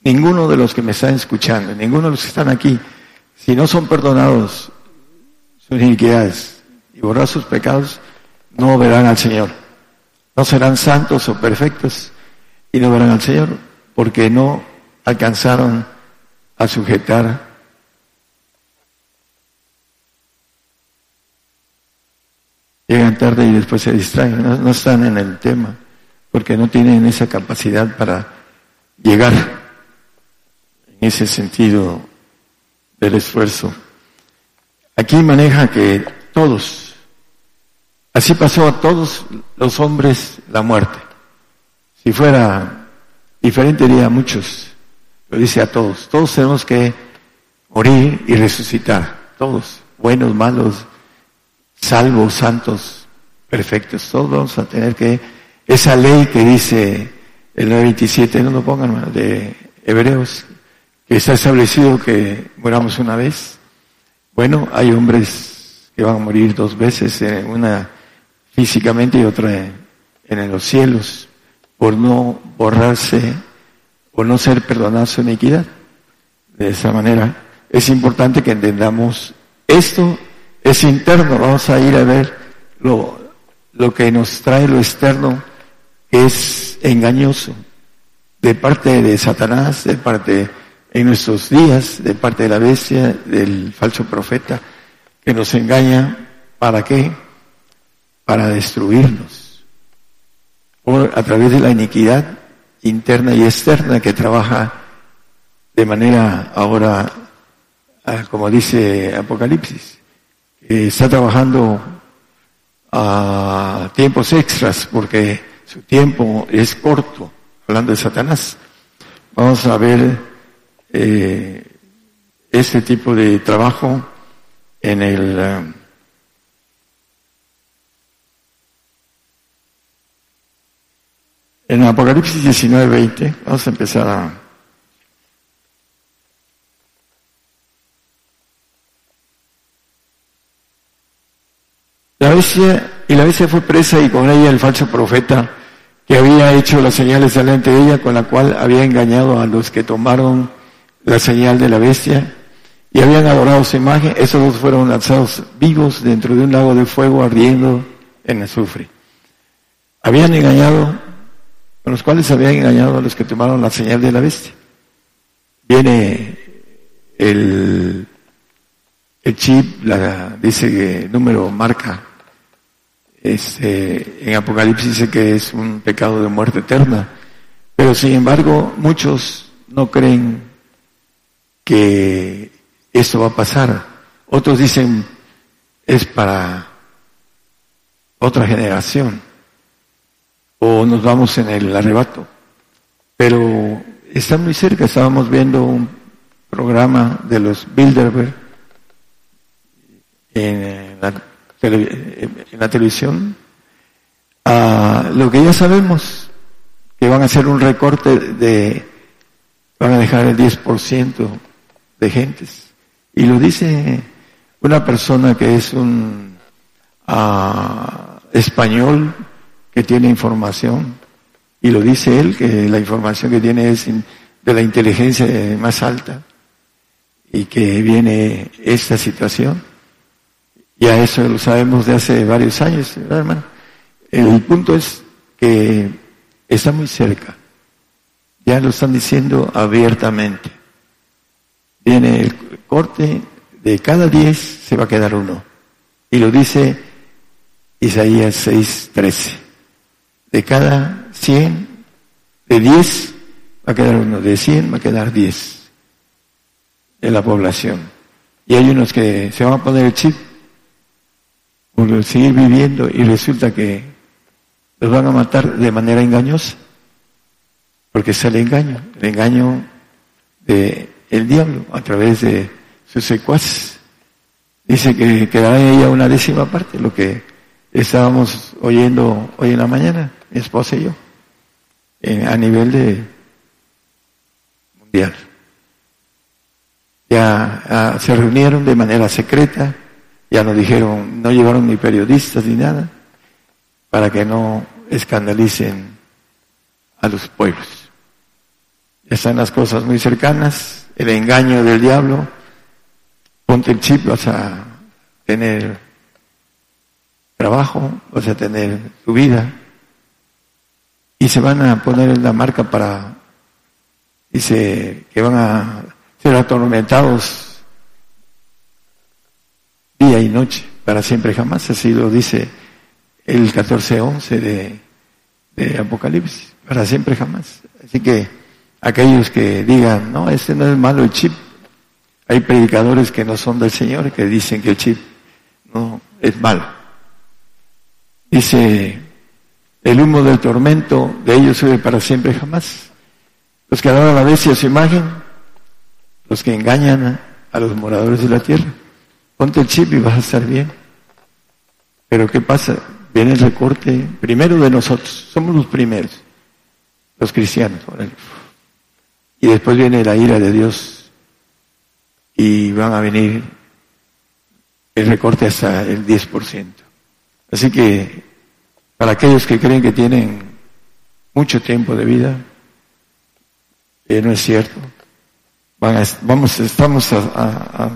Ninguno 0.00 0.48
de 0.48 0.56
los 0.56 0.74
que 0.74 0.82
me 0.82 0.90
están 0.90 1.14
escuchando, 1.14 1.74
ninguno 1.74 2.04
de 2.04 2.10
los 2.10 2.22
que 2.22 2.28
están 2.28 2.48
aquí, 2.48 2.78
si 3.36 3.54
no 3.54 3.68
son 3.68 3.86
perdonados 3.86 4.72
sus 5.58 5.80
iniquidades 5.80 6.62
y 6.92 7.00
borrar 7.00 7.28
sus 7.28 7.44
pecados, 7.44 8.00
no 8.56 8.76
verán 8.76 9.06
al 9.06 9.16
Señor. 9.16 9.61
No 10.34 10.44
serán 10.44 10.76
santos 10.76 11.28
o 11.28 11.40
perfectos 11.40 12.12
y 12.72 12.80
no 12.80 12.90
verán 12.90 13.10
al 13.10 13.20
Señor 13.20 13.48
porque 13.94 14.30
no 14.30 14.62
alcanzaron 15.04 15.84
a 16.56 16.68
sujetar 16.68 17.52
llegan 22.92 23.16
tarde 23.16 23.46
y 23.46 23.52
después 23.52 23.82
se 23.82 23.92
distraen, 23.92 24.42
no, 24.42 24.70
están 24.70 25.04
en 25.04 25.16
el 25.16 25.38
tema 25.38 25.74
porque 26.30 26.56
no 26.56 26.68
tienen 26.68 27.06
esa 27.06 27.26
capacidad 27.26 27.96
para 27.96 28.26
llegar 29.02 29.32
en 30.86 30.98
ese 31.00 31.26
sentido 31.26 32.00
del 32.98 33.14
esfuerzo. 33.14 33.72
Aquí 34.96 35.16
maneja 35.16 35.68
que 35.68 36.04
todos, 36.32 36.91
así 38.12 38.34
pasó 38.34 38.66
a 38.66 38.80
todos 38.80 39.24
los 39.56 39.80
hombres 39.80 40.38
la 40.50 40.62
muerte. 40.62 40.98
Si 42.02 42.12
fuera 42.12 42.88
diferente 43.40 43.86
diría 43.86 44.06
a 44.06 44.10
muchos, 44.10 44.68
lo 45.28 45.38
dice 45.38 45.60
a 45.60 45.70
todos, 45.70 46.08
todos 46.08 46.34
tenemos 46.34 46.64
que 46.64 46.92
morir 47.70 48.24
y 48.26 48.34
resucitar, 48.34 49.32
todos, 49.38 49.80
buenos, 49.98 50.34
malos, 50.34 50.84
salvos, 51.74 52.34
santos, 52.34 53.06
perfectos, 53.48 54.08
todos 54.10 54.30
vamos 54.30 54.58
a 54.58 54.64
tener 54.64 54.94
que 54.94 55.20
esa 55.66 55.96
ley 55.96 56.26
que 56.26 56.44
dice 56.44 57.12
el 57.54 57.68
927, 57.68 58.42
no 58.42 58.50
lo 58.50 58.62
pongan, 58.62 59.12
de 59.12 59.54
Hebreos, 59.84 60.44
que 61.06 61.16
está 61.16 61.34
establecido 61.34 61.98
que 61.98 62.50
muramos 62.56 62.98
una 62.98 63.16
vez. 63.16 63.58
Bueno, 64.32 64.68
hay 64.72 64.90
hombres 64.92 65.90
que 65.94 66.02
van 66.02 66.16
a 66.16 66.18
morir 66.18 66.54
dos 66.54 66.76
veces, 66.76 67.20
eh, 67.22 67.44
una 67.46 67.88
físicamente 68.52 69.18
y 69.18 69.24
otra 69.24 69.50
en, 70.28 70.50
los 70.50 70.64
cielos, 70.64 71.28
por 71.76 71.94
no 71.94 72.40
borrarse 72.56 73.34
o 74.12 74.24
no 74.24 74.38
ser 74.38 74.62
perdonados 74.62 75.10
su 75.10 75.22
iniquidad. 75.22 75.66
De 76.56 76.68
esa 76.68 76.92
manera, 76.92 77.34
es 77.70 77.88
importante 77.88 78.42
que 78.42 78.52
entendamos 78.52 79.34
esto 79.66 80.18
es 80.62 80.84
interno, 80.84 81.38
vamos 81.38 81.68
a 81.70 81.80
ir 81.80 81.94
a 81.96 82.04
ver 82.04 82.36
lo, 82.80 83.18
lo 83.72 83.92
que 83.92 84.12
nos 84.12 84.40
trae 84.42 84.68
lo 84.68 84.78
externo 84.78 85.42
es 86.10 86.78
engañoso 86.82 87.54
de 88.40 88.54
parte 88.54 89.02
de 89.02 89.16
Satanás, 89.16 89.84
de 89.84 89.96
parte 89.96 90.50
en 90.92 91.06
nuestros 91.06 91.48
días, 91.48 92.02
de 92.02 92.14
parte 92.14 92.42
de 92.42 92.48
la 92.50 92.58
bestia, 92.58 93.16
del 93.24 93.72
falso 93.72 94.04
profeta, 94.04 94.60
que 95.24 95.32
nos 95.32 95.54
engaña, 95.54 96.28
¿para 96.58 96.82
qué? 96.84 97.10
Para 98.24 98.48
destruirnos. 98.48 99.64
Por, 100.82 101.12
a 101.14 101.22
través 101.22 101.52
de 101.52 101.60
la 101.60 101.70
iniquidad 101.70 102.38
interna 102.82 103.34
y 103.34 103.44
externa 103.44 104.00
que 104.00 104.12
trabaja 104.12 104.72
de 105.74 105.86
manera 105.86 106.52
ahora, 106.54 107.10
ah, 108.04 108.24
como 108.30 108.50
dice 108.50 109.14
Apocalipsis, 109.16 109.98
está 110.60 111.08
trabajando 111.08 111.80
a 112.90 113.90
tiempos 113.94 114.32
extras 114.32 114.88
porque 114.90 115.40
su 115.64 115.82
tiempo 115.82 116.46
es 116.50 116.74
corto, 116.74 117.32
hablando 117.66 117.92
de 117.92 117.96
Satanás. 117.96 118.56
Vamos 119.34 119.64
a 119.66 119.78
ver 119.78 120.18
eh, 120.92 121.64
este 122.50 122.82
tipo 122.82 123.14
de 123.14 123.38
trabajo 123.38 124.06
en 124.80 125.02
el 125.02 125.74
en 131.72 131.84
Apocalipsis 131.84 132.42
19, 132.42 132.86
20. 132.86 133.34
Vamos 133.46 133.66
a 133.66 133.70
empezar 133.70 134.06
a 134.06 134.32
La 142.18 142.34
bestia, 142.34 142.90
y 143.08 143.16
la 143.16 143.24
bestia 143.24 143.48
fue 143.48 143.62
presa 143.62 143.98
y 144.00 144.08
con 144.08 144.30
ella 144.30 144.50
el 144.50 144.60
falso 144.60 144.86
profeta 144.86 145.50
que 146.06 146.16
había 146.16 146.52
hecho 146.52 146.80
las 146.80 146.94
señales 146.94 147.34
delante 147.34 147.70
de 147.70 147.82
ella, 147.82 147.98
con 147.98 148.14
la 148.14 148.22
cual 148.22 148.56
había 148.56 148.84
engañado 148.84 149.40
a 149.40 149.46
los 149.46 149.72
que 149.72 149.82
tomaron 149.82 150.48
la 151.04 151.18
señal 151.18 151.58
de 151.58 151.68
la 151.68 151.78
bestia 151.78 152.32
y 152.92 153.00
habían 153.00 153.26
adorado 153.26 153.64
su 153.64 153.76
imagen. 153.76 154.14
Esos 154.16 154.40
dos 154.40 154.56
fueron 154.56 154.88
lanzados 154.88 155.42
vivos 155.58 156.04
dentro 156.04 156.36
de 156.36 156.44
un 156.44 156.52
lago 156.52 156.76
de 156.76 156.86
fuego 156.86 157.24
ardiendo 157.24 157.84
en 158.24 158.42
azufre. 158.42 158.88
Habían 160.02 160.34
engañado, 160.34 160.96
con 161.82 161.92
los 161.92 162.02
cuales 162.02 162.30
habían 162.30 162.54
engañado 162.54 162.98
a 162.98 163.00
los 163.00 163.14
que 163.14 163.24
tomaron 163.24 163.60
la 163.60 163.70
señal 163.70 164.00
de 164.00 164.12
la 164.12 164.20
bestia. 164.20 164.52
Viene 165.68 166.38
el, 167.18 168.06
chip, 169.34 169.84
la, 169.84 170.36
dice 170.40 170.70
que 170.70 171.08
número 171.08 171.50
marca 171.50 172.02
este, 173.22 174.28
en 174.28 174.34
Apocalipsis 174.34 174.88
dice 174.98 175.10
que 175.10 175.36
es 175.36 175.52
un 175.52 175.80
pecado 175.80 176.22
de 176.22 176.28
muerte 176.28 176.58
eterna, 176.58 177.08
pero 177.76 177.94
sin 177.94 178.12
embargo 178.14 178.74
muchos 178.76 179.52
no 179.68 179.90
creen 179.90 180.42
que 181.62 182.50
eso 182.92 183.20
va 183.20 183.28
a 183.28 183.36
pasar. 183.36 183.86
Otros 184.26 184.58
dicen 184.58 185.04
es 185.86 186.04
para 186.04 186.66
otra 188.18 188.46
generación 188.46 189.20
o 190.64 190.86
nos 190.86 191.02
vamos 191.02 191.36
en 191.38 191.48
el 191.48 191.74
arrebato. 191.74 192.24
Pero 193.16 193.82
está 194.14 194.38
muy 194.38 194.54
cerca, 194.54 194.84
estábamos 194.84 195.28
viendo 195.28 195.64
un 195.64 195.88
programa 196.48 197.18
de 197.24 197.40
los 197.40 197.66
Bilderberg 197.74 198.32
en 200.34 200.98
la 201.00 201.12
en 201.62 202.58
la 202.58 202.68
televisión, 202.68 203.36
a 204.44 205.10
lo 205.14 205.30
que 205.30 205.44
ya 205.44 205.52
sabemos, 205.52 206.28
que 206.98 207.08
van 207.08 207.22
a 207.22 207.26
hacer 207.26 207.46
un 207.46 207.60
recorte 207.60 208.18
de, 208.18 208.84
van 209.78 209.92
a 209.92 209.98
dejar 209.98 210.26
el 210.26 210.36
10% 210.36 211.28
de 212.00 212.10
gentes. 212.10 212.72
Y 213.14 213.26
lo 213.26 213.38
dice 213.38 214.00
una 214.60 214.84
persona 214.84 215.36
que 215.36 215.54
es 215.54 215.72
un 215.72 216.36
ah, 217.06 218.20
español 218.32 219.14
que 219.72 219.82
tiene 219.82 220.08
información, 220.08 220.94
y 221.60 221.70
lo 221.70 221.80
dice 221.80 222.18
él, 222.20 222.36
que 222.36 222.68
la 222.68 222.78
información 222.78 223.30
que 223.30 223.40
tiene 223.40 223.70
es 223.70 223.86
de 223.86 224.54
la 224.54 224.60
inteligencia 224.60 225.26
más 225.58 225.82
alta, 225.82 226.22
y 227.32 227.44
que 227.46 227.80
viene 227.80 228.50
esta 228.62 228.98
situación. 228.98 229.62
Ya 230.76 231.02
eso 231.02 231.26
lo 231.28 231.38
sabemos 231.38 231.86
de 231.86 231.94
hace 231.94 232.24
varios 232.24 232.60
años, 232.60 232.92
¿verdad, 232.96 233.18
hermano? 233.20 233.44
El 234.10 234.42
punto 234.42 234.74
es 234.74 235.02
que 235.38 235.88
está 236.48 236.72
muy 236.72 236.86
cerca. 236.86 237.36
Ya 238.44 238.60
lo 238.60 238.70
están 238.70 238.92
diciendo 238.92 239.50
abiertamente. 239.54 240.50
Viene 241.84 242.20
el 242.20 242.34
corte, 242.66 243.22
de 243.62 243.78
cada 243.78 244.08
diez 244.08 244.38
se 244.38 244.76
va 244.76 244.84
a 244.84 244.88
quedar 244.88 245.14
uno. 245.14 245.42
Y 246.10 246.18
lo 246.18 246.30
dice 246.30 246.78
Isaías 247.80 248.46
6:13. 248.46 249.41
De 250.32 250.42
cada 250.42 251.08
cien, 251.12 251.68
de 252.46 252.58
diez 252.58 253.14
va 253.66 253.72
a 253.72 253.74
quedar 253.74 253.96
uno, 253.96 254.20
de 254.20 254.36
cien 254.36 254.72
va 254.72 254.78
a 254.78 254.80
quedar 254.80 255.12
diez 255.12 255.70
de 257.00 257.10
la 257.10 257.22
población. 257.22 257.80
Y 258.46 258.54
hay 258.54 258.70
unos 258.70 258.92
que 258.92 259.30
se 259.30 259.44
van 259.44 259.54
a 259.54 259.62
poner 259.62 259.86
el 259.86 259.94
chip 259.94 260.14
por 261.74 262.04
seguir 262.04 262.32
viviendo 262.32 262.88
y 262.88 263.04
resulta 263.04 263.52
que 263.52 263.84
los 264.80 264.90
van 264.90 265.06
a 265.06 265.10
matar 265.12 265.56
de 265.56 265.70
manera 265.70 266.02
engañosa, 266.02 266.56
porque 267.92 268.10
es 268.10 268.24
el 268.24 268.36
engaño, 268.36 268.82
el 269.00 269.08
engaño 269.08 269.64
de 270.40 270.88
el 271.10 271.28
diablo 271.28 271.66
a 271.72 271.80
través 271.82 272.22
de 272.22 272.50
sus 272.90 273.04
secuaces. 273.04 273.78
Dice 274.64 274.96
que 274.96 275.28
quedará 275.28 275.60
ella 275.60 275.88
una 275.90 276.08
décima 276.08 276.46
parte, 276.46 276.78
lo 276.78 276.92
que 276.94 277.22
estábamos 277.72 278.52
oyendo 278.60 279.30
hoy 279.38 279.52
en 279.52 279.58
la 279.58 279.66
mañana, 279.66 280.12
mi 280.30 280.40
esposa 280.40 280.76
y 280.76 280.84
yo, 280.84 280.94
a 282.26 282.36
nivel 282.36 282.72
de 282.72 283.04
mundial. 284.78 285.14
Ya 287.08 287.62
ah, 287.68 287.98
se 287.98 288.14
reunieron 288.14 288.64
de 288.64 288.74
manera 288.74 289.08
secreta, 289.08 289.74
ya 290.30 290.44
nos 290.44 290.56
dijeron, 290.56 291.22
no 291.22 291.30
llevaron 291.30 291.66
ni 291.66 291.76
periodistas 291.76 292.44
ni 292.44 292.54
nada, 292.54 292.88
para 293.90 294.10
que 294.10 294.24
no 294.24 294.64
escandalicen 294.90 295.96
a 297.00 297.08
los 297.08 297.28
pueblos. 297.28 297.90
Están 299.08 299.36
las 299.36 299.50
cosas 299.50 299.84
muy 299.84 299.98
cercanas, 299.98 300.86
el 300.96 301.08
engaño 301.10 301.62
del 301.64 301.80
diablo, 301.80 302.26
ponte 303.44 303.72
el 303.72 303.80
chip, 303.80 304.06
vas 304.06 304.26
a 304.28 304.64
tener 305.26 305.91
trabajo, 307.42 307.90
vas 308.12 308.28
a 308.28 308.36
tener 308.36 308.78
tu 309.04 309.12
vida, 309.12 309.52
y 311.18 311.28
se 311.28 311.40
van 311.40 311.60
a 311.62 311.82
poner 311.82 312.16
la 312.18 312.32
marca 312.32 312.62
para, 312.70 313.16
dice 314.30 315.06
que 315.12 315.20
van 315.20 315.34
a 315.34 315.84
ser 316.22 316.36
atormentados 316.36 317.64
día 319.98 320.20
y 320.20 320.28
noche, 320.28 320.64
para 320.84 321.02
siempre 321.02 321.34
jamás, 321.34 321.68
así 321.68 321.90
lo 321.92 322.08
dice 322.10 322.48
el 323.26 323.52
14.11 323.52 324.28
de, 324.38 324.80
de 325.56 325.78
Apocalipsis, 325.78 326.52
para 326.68 326.86
siempre 326.86 327.16
jamás. 327.16 327.62
Así 327.84 327.98
que 327.98 328.28
aquellos 328.80 329.30
que 329.30 329.64
digan, 329.64 330.12
no, 330.12 330.30
este 330.30 330.54
no 330.54 330.64
es 330.64 330.78
malo 330.78 331.02
el 331.02 331.10
chip, 331.10 331.32
hay 332.28 332.38
predicadores 332.38 333.10
que 333.10 333.24
no 333.24 333.36
son 333.36 333.58
del 333.58 333.72
Señor 333.72 334.12
que 334.12 334.26
dicen 334.26 334.62
que 334.62 334.70
el 334.70 334.76
chip 334.76 334.98
no 335.74 336.00
es 336.20 336.40
malo. 336.40 336.81
Dice, 338.32 338.98
el 339.84 340.00
humo 340.00 340.22
del 340.22 340.38
tormento 340.38 341.20
de 341.22 341.34
ellos 341.34 341.58
sube 341.58 341.76
para 341.76 342.00
siempre 342.00 342.32
jamás. 342.32 342.90
Los 343.68 343.82
que 343.82 343.90
adoran 343.90 344.16
a 344.16 344.22
bestia 344.22 344.54
su 344.54 344.68
imagen, 344.68 345.04
los 346.30 346.42
que 346.42 346.54
engañan 346.54 347.20
a 347.52 347.60
los 347.60 347.76
moradores 347.76 348.22
de 348.22 348.30
la 348.30 348.40
tierra. 348.40 348.72
Ponte 349.36 349.60
el 349.60 349.66
chip 349.66 349.92
y 349.92 349.98
vas 349.98 350.14
a 350.14 350.20
estar 350.20 350.46
bien. 350.46 350.72
Pero 352.08 352.26
¿qué 352.26 352.40
pasa? 352.40 352.78
Viene 353.12 353.32
el 353.32 353.38
recorte 353.38 354.08
primero 354.18 354.56
de 354.58 354.70
nosotros, 354.70 355.28
somos 355.30 355.54
los 355.54 355.66
primeros, 355.66 356.22
los 357.18 357.34
cristianos. 357.34 357.80
Y 359.40 359.46
después 359.46 359.76
viene 359.76 360.02
la 360.02 360.16
ira 360.16 360.38
de 360.38 360.52
Dios 360.52 361.10
y 362.34 362.72
van 362.72 362.94
a 362.94 363.00
venir 363.00 363.44
el 364.94 365.06
recorte 365.06 365.44
hasta 365.48 365.82
el 365.82 366.06
10%. 366.06 366.81
Así 367.52 367.70
que 367.70 368.24
para 368.96 369.12
aquellos 369.12 369.46
que 369.46 369.60
creen 369.60 369.82
que 369.82 369.92
tienen 369.92 370.42
mucho 371.34 371.60
tiempo 371.60 371.94
de 371.94 372.04
vida, 372.04 372.36
eh, 374.08 374.20
no 374.22 374.32
es 374.32 374.40
cierto. 374.42 374.74
vamos, 375.78 376.58
estamos 376.60 377.12
a, 377.12 377.90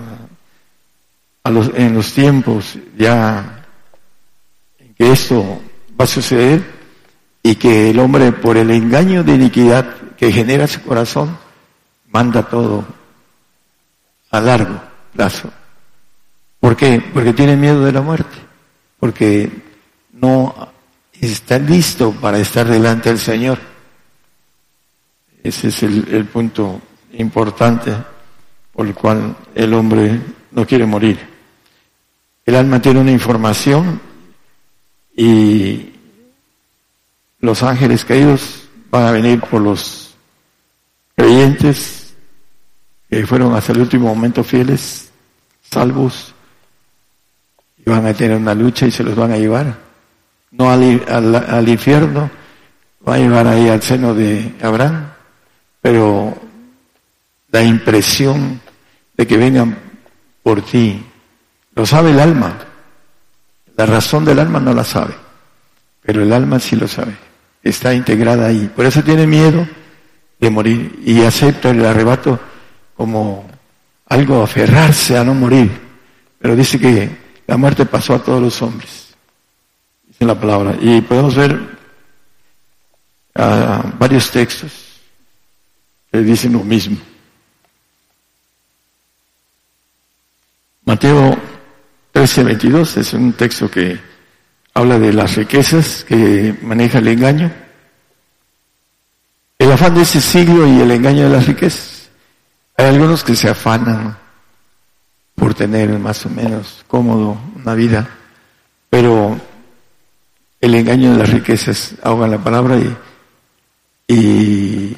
los, 1.45 1.71
en 1.75 1.93
los 1.93 2.13
tiempos 2.13 2.77
ya 2.97 3.65
en 4.79 4.93
que 4.93 5.11
esto 5.11 5.61
va 5.99 6.05
a 6.05 6.07
suceder 6.07 6.63
y 7.41 7.55
que 7.55 7.89
el 7.89 7.99
hombre 7.99 8.31
por 8.31 8.57
el 8.57 8.71
engaño 8.71 9.23
de 9.23 9.35
iniquidad 9.35 9.95
que 10.17 10.31
genera 10.31 10.67
su 10.67 10.81
corazón 10.81 11.37
manda 12.07 12.43
todo 12.43 12.85
a 14.31 14.39
largo 14.39 14.81
plazo. 15.13 15.51
¿Por 16.59 16.75
qué? 16.75 17.01
Porque 17.13 17.33
tiene 17.33 17.55
miedo 17.55 17.85
de 17.85 17.91
la 17.91 18.01
muerte, 18.01 18.37
porque 18.99 19.49
no 20.13 20.69
está 21.13 21.59
listo 21.59 22.11
para 22.11 22.39
estar 22.39 22.67
delante 22.67 23.09
del 23.09 23.19
Señor. 23.19 23.59
Ese 25.43 25.69
es 25.69 25.83
el, 25.83 26.25
punto 26.25 26.81
importante 27.13 27.93
por 28.73 28.85
el 28.85 28.93
cual 28.93 29.35
el 29.55 29.73
hombre 29.73 30.19
no 30.51 30.65
quiere 30.65 30.85
morir. 30.85 31.17
El 32.45 32.55
alma 32.55 32.81
tiene 32.81 32.99
una 32.99 33.11
información 33.11 33.99
y 35.15 35.93
los 37.39 37.63
ángeles 37.63 38.03
caídos 38.03 38.67
van 38.89 39.05
a 39.05 39.11
venir 39.11 39.39
por 39.41 39.61
los 39.61 40.15
creyentes 41.15 42.13
que 43.09 43.25
fueron 43.25 43.53
hasta 43.55 43.71
el 43.71 43.81
último 43.81 44.13
momento 44.13 44.43
fieles, 44.43 45.11
salvos, 45.61 46.33
van 47.87 48.05
a 48.05 48.13
tener 48.13 48.37
una 48.37 48.53
lucha 48.53 48.85
y 48.85 48.91
se 48.91 49.03
los 49.03 49.15
van 49.15 49.31
a 49.31 49.37
llevar. 49.37 49.75
No 50.51 50.71
al, 50.71 51.01
al, 51.35 51.69
infierno, 51.69 52.29
va 53.07 53.15
a 53.15 53.17
llevar 53.17 53.47
ahí 53.47 53.69
al 53.69 53.81
seno 53.81 54.13
de 54.13 54.53
Abraham, 54.61 55.07
pero 55.81 56.37
la 57.51 57.63
impresión 57.63 58.59
de 59.15 59.27
que 59.27 59.37
vengan 59.37 59.77
por 60.43 60.61
ti, 60.61 61.03
lo 61.75 61.85
sabe 61.85 62.11
el 62.11 62.19
alma. 62.19 62.57
La 63.75 63.85
razón 63.85 64.25
del 64.25 64.39
alma 64.39 64.59
no 64.59 64.73
la 64.73 64.83
sabe, 64.83 65.13
pero 66.01 66.23
el 66.23 66.33
alma 66.33 66.59
sí 66.59 66.75
lo 66.75 66.87
sabe. 66.87 67.15
Está 67.61 67.93
integrada 67.93 68.47
ahí. 68.47 68.71
Por 68.75 68.85
eso 68.85 69.03
tiene 69.03 69.27
miedo 69.27 69.67
de 70.39 70.49
morir 70.49 70.99
y 71.05 71.21
acepta 71.21 71.69
el 71.69 71.85
arrebato 71.85 72.39
como 72.95 73.45
algo 74.07 74.41
aferrarse 74.41 75.17
a 75.17 75.23
no 75.23 75.33
morir. 75.33 75.71
Pero 76.39 76.55
dice 76.55 76.79
que 76.79 77.26
la 77.47 77.55
muerte 77.55 77.85
pasó 77.85 78.15
a 78.15 78.23
todos 78.23 78.41
los 78.41 78.61
hombres. 78.61 79.15
Dice 80.05 80.25
la 80.25 80.39
palabra. 80.39 80.75
Y 80.79 81.01
podemos 81.01 81.35
ver 81.35 81.53
uh, 83.35 83.97
varios 83.97 84.29
textos 84.29 84.71
que 86.11 86.19
dicen 86.19 86.53
lo 86.53 86.59
mismo. 86.59 86.97
Mateo 90.83 91.37
13, 92.11 92.43
22 92.43 92.97
es 92.97 93.13
un 93.13 93.33
texto 93.33 93.71
que 93.71 93.99
habla 94.73 94.99
de 94.99 95.13
las 95.13 95.35
riquezas 95.35 96.03
que 96.03 96.55
maneja 96.61 96.99
el 96.99 97.07
engaño. 97.07 97.51
El 99.57 99.71
afán 99.71 99.95
de 99.95 100.01
ese 100.01 100.21
siglo 100.21 100.67
y 100.67 100.81
el 100.81 100.91
engaño 100.91 101.23
de 101.23 101.29
las 101.29 101.47
riquezas. 101.47 102.09
Hay 102.75 102.87
algunos 102.87 103.23
que 103.23 103.35
se 103.35 103.49
afanan 103.49 104.17
por 105.37 105.53
tener 105.53 105.99
más 105.99 106.25
o 106.25 106.29
menos 106.29 106.83
cómodo 106.87 107.37
una 107.55 107.75
vida, 107.75 108.09
pero 108.89 109.39
el 110.59 110.73
engaño 110.73 111.11
de 111.11 111.19
las 111.19 111.29
riquezas 111.29 111.93
ahoga 112.01 112.27
la 112.27 112.43
palabra 112.43 112.75
y, 112.77 114.13
y 114.13 114.97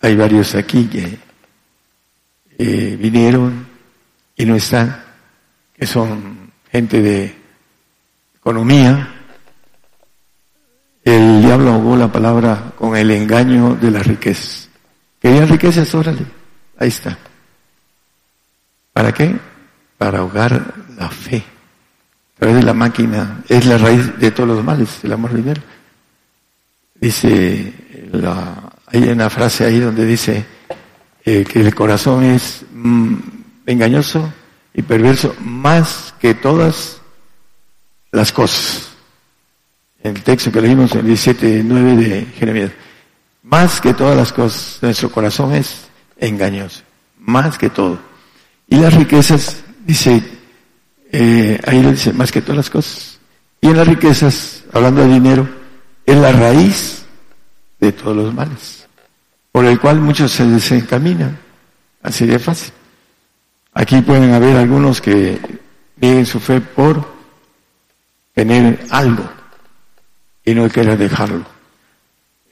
hay 0.00 0.16
varios 0.16 0.56
aquí 0.56 0.86
que 0.86 1.18
vinieron 2.96 3.68
y 4.34 4.44
no 4.44 4.56
están, 4.56 5.04
que 5.76 5.86
son 5.86 6.50
gente 6.72 7.00
de 7.00 7.34
economía. 8.34 9.12
El 11.04 11.40
diablo 11.40 11.70
ahogó 11.70 11.96
la 11.96 12.10
palabra 12.10 12.72
con 12.76 12.96
el 12.96 13.12
engaño 13.12 13.76
de 13.76 13.92
las 13.92 14.04
riquezas. 14.04 14.68
¿Querían 15.20 15.48
riquezas? 15.48 15.94
Órale. 15.94 16.26
Ahí 16.78 16.88
está. 16.88 17.16
¿Para 18.96 19.12
qué? 19.12 19.36
Para 19.98 20.20
ahogar 20.20 20.72
la 20.96 21.10
fe. 21.10 21.36
A 21.36 22.38
través 22.38 22.56
de 22.56 22.62
la 22.62 22.72
máquina 22.72 23.42
es 23.46 23.66
la 23.66 23.76
raíz 23.76 24.18
de 24.18 24.30
todos 24.30 24.48
los 24.48 24.64
males, 24.64 25.00
el 25.02 25.12
amor 25.12 25.34
dinero. 25.34 25.60
Dice, 26.94 27.74
la, 28.12 28.72
hay 28.86 29.02
una 29.02 29.28
frase 29.28 29.66
ahí 29.66 29.80
donde 29.80 30.06
dice 30.06 30.46
eh, 31.26 31.44
que 31.44 31.60
el 31.60 31.74
corazón 31.74 32.24
es 32.24 32.64
mm, 32.72 33.16
engañoso 33.66 34.32
y 34.72 34.80
perverso 34.80 35.36
más 35.40 36.14
que 36.18 36.32
todas 36.32 37.02
las 38.12 38.32
cosas. 38.32 38.92
El 40.02 40.22
texto 40.22 40.50
que 40.50 40.62
leímos 40.62 40.92
en 40.94 41.00
el 41.00 41.12
17.9 41.12 41.96
de 41.96 42.24
Jeremías. 42.38 42.70
Más 43.42 43.78
que 43.78 43.92
todas 43.92 44.16
las 44.16 44.32
cosas, 44.32 44.78
nuestro 44.80 45.10
corazón 45.10 45.54
es 45.54 45.86
engañoso, 46.16 46.82
más 47.18 47.58
que 47.58 47.68
todo. 47.68 48.15
Y 48.68 48.76
las 48.76 48.94
riquezas, 48.94 49.62
dice, 49.84 50.22
eh, 51.12 51.60
ahí 51.66 51.82
lo 51.82 51.90
dice, 51.90 52.12
más 52.12 52.32
que 52.32 52.40
todas 52.40 52.56
las 52.56 52.70
cosas. 52.70 53.18
Y 53.60 53.68
en 53.68 53.76
las 53.76 53.86
riquezas, 53.86 54.64
hablando 54.72 55.02
de 55.02 55.08
dinero, 55.08 55.48
es 56.04 56.16
la 56.16 56.32
raíz 56.32 57.04
de 57.80 57.92
todos 57.92 58.16
los 58.16 58.34
males, 58.34 58.86
por 59.52 59.64
el 59.64 59.78
cual 59.78 60.00
muchos 60.00 60.32
se 60.32 60.46
desencaminan, 60.46 61.38
así 62.02 62.26
de 62.26 62.38
fácil. 62.38 62.72
Aquí 63.74 64.00
pueden 64.00 64.32
haber 64.32 64.56
algunos 64.56 65.00
que 65.00 65.38
nieguen 65.96 66.26
su 66.26 66.40
fe 66.40 66.60
por 66.60 67.14
tener 68.34 68.86
algo 68.90 69.28
y 70.44 70.54
no 70.54 70.68
querer 70.68 70.96
dejarlo. 70.96 71.44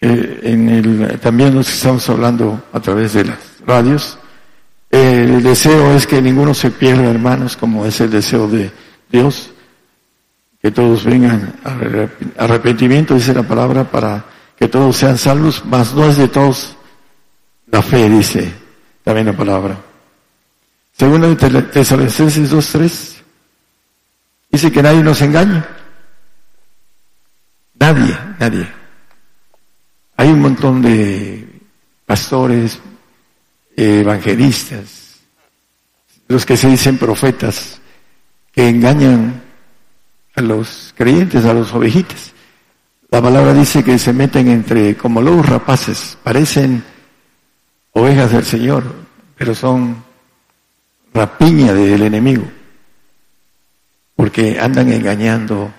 Eh, 0.00 0.40
en 0.42 0.68
el, 0.68 1.20
también 1.20 1.54
nos 1.54 1.72
estamos 1.72 2.08
hablando 2.10 2.62
a 2.72 2.80
través 2.80 3.14
de 3.14 3.24
las 3.24 3.38
radios. 3.66 4.18
El 4.94 5.42
deseo 5.42 5.96
es 5.96 6.06
que 6.06 6.22
ninguno 6.22 6.54
se 6.54 6.70
pierda, 6.70 7.10
hermanos, 7.10 7.56
como 7.56 7.84
es 7.84 8.00
el 8.00 8.10
deseo 8.10 8.46
de 8.46 8.70
Dios, 9.10 9.50
que 10.62 10.70
todos 10.70 11.04
vengan 11.04 11.52
a 11.64 12.44
arrepentimiento, 12.44 13.14
dice 13.14 13.34
la 13.34 13.42
palabra, 13.42 13.90
para 13.90 14.24
que 14.56 14.68
todos 14.68 14.96
sean 14.96 15.18
salvos, 15.18 15.64
mas 15.64 15.92
no 15.94 16.08
es 16.08 16.16
de 16.16 16.28
todos 16.28 16.76
la 17.66 17.82
fe, 17.82 18.08
dice 18.08 18.54
también 19.02 19.26
la 19.26 19.36
palabra. 19.36 19.76
Según 20.96 21.22
de 21.22 21.34
Tesalonicenses 21.34 22.52
2.3, 22.52 23.16
dice 24.52 24.70
que 24.70 24.82
nadie 24.82 25.02
nos 25.02 25.20
engaña. 25.22 25.66
Nadie, 27.80 28.16
nadie. 28.38 28.68
Hay 30.16 30.28
un 30.28 30.40
montón 30.40 30.80
de 30.80 31.48
pastores, 32.06 32.78
evangelistas, 33.76 35.20
los 36.28 36.46
que 36.46 36.56
se 36.56 36.68
dicen 36.68 36.98
profetas, 36.98 37.80
que 38.52 38.68
engañan 38.68 39.42
a 40.34 40.40
los 40.40 40.94
creyentes, 40.96 41.44
a 41.44 41.54
los 41.54 41.72
ovejitas. 41.72 42.32
La 43.10 43.22
palabra 43.22 43.54
dice 43.54 43.84
que 43.84 43.98
se 43.98 44.12
meten 44.12 44.48
entre 44.48 44.96
como 44.96 45.22
lobos 45.22 45.46
rapaces, 45.46 46.18
parecen 46.22 46.82
ovejas 47.92 48.32
del 48.32 48.44
Señor, 48.44 48.84
pero 49.36 49.54
son 49.54 50.02
rapiña 51.12 51.72
del 51.72 52.02
enemigo, 52.02 52.44
porque 54.16 54.58
andan 54.58 54.92
engañando 54.92 55.72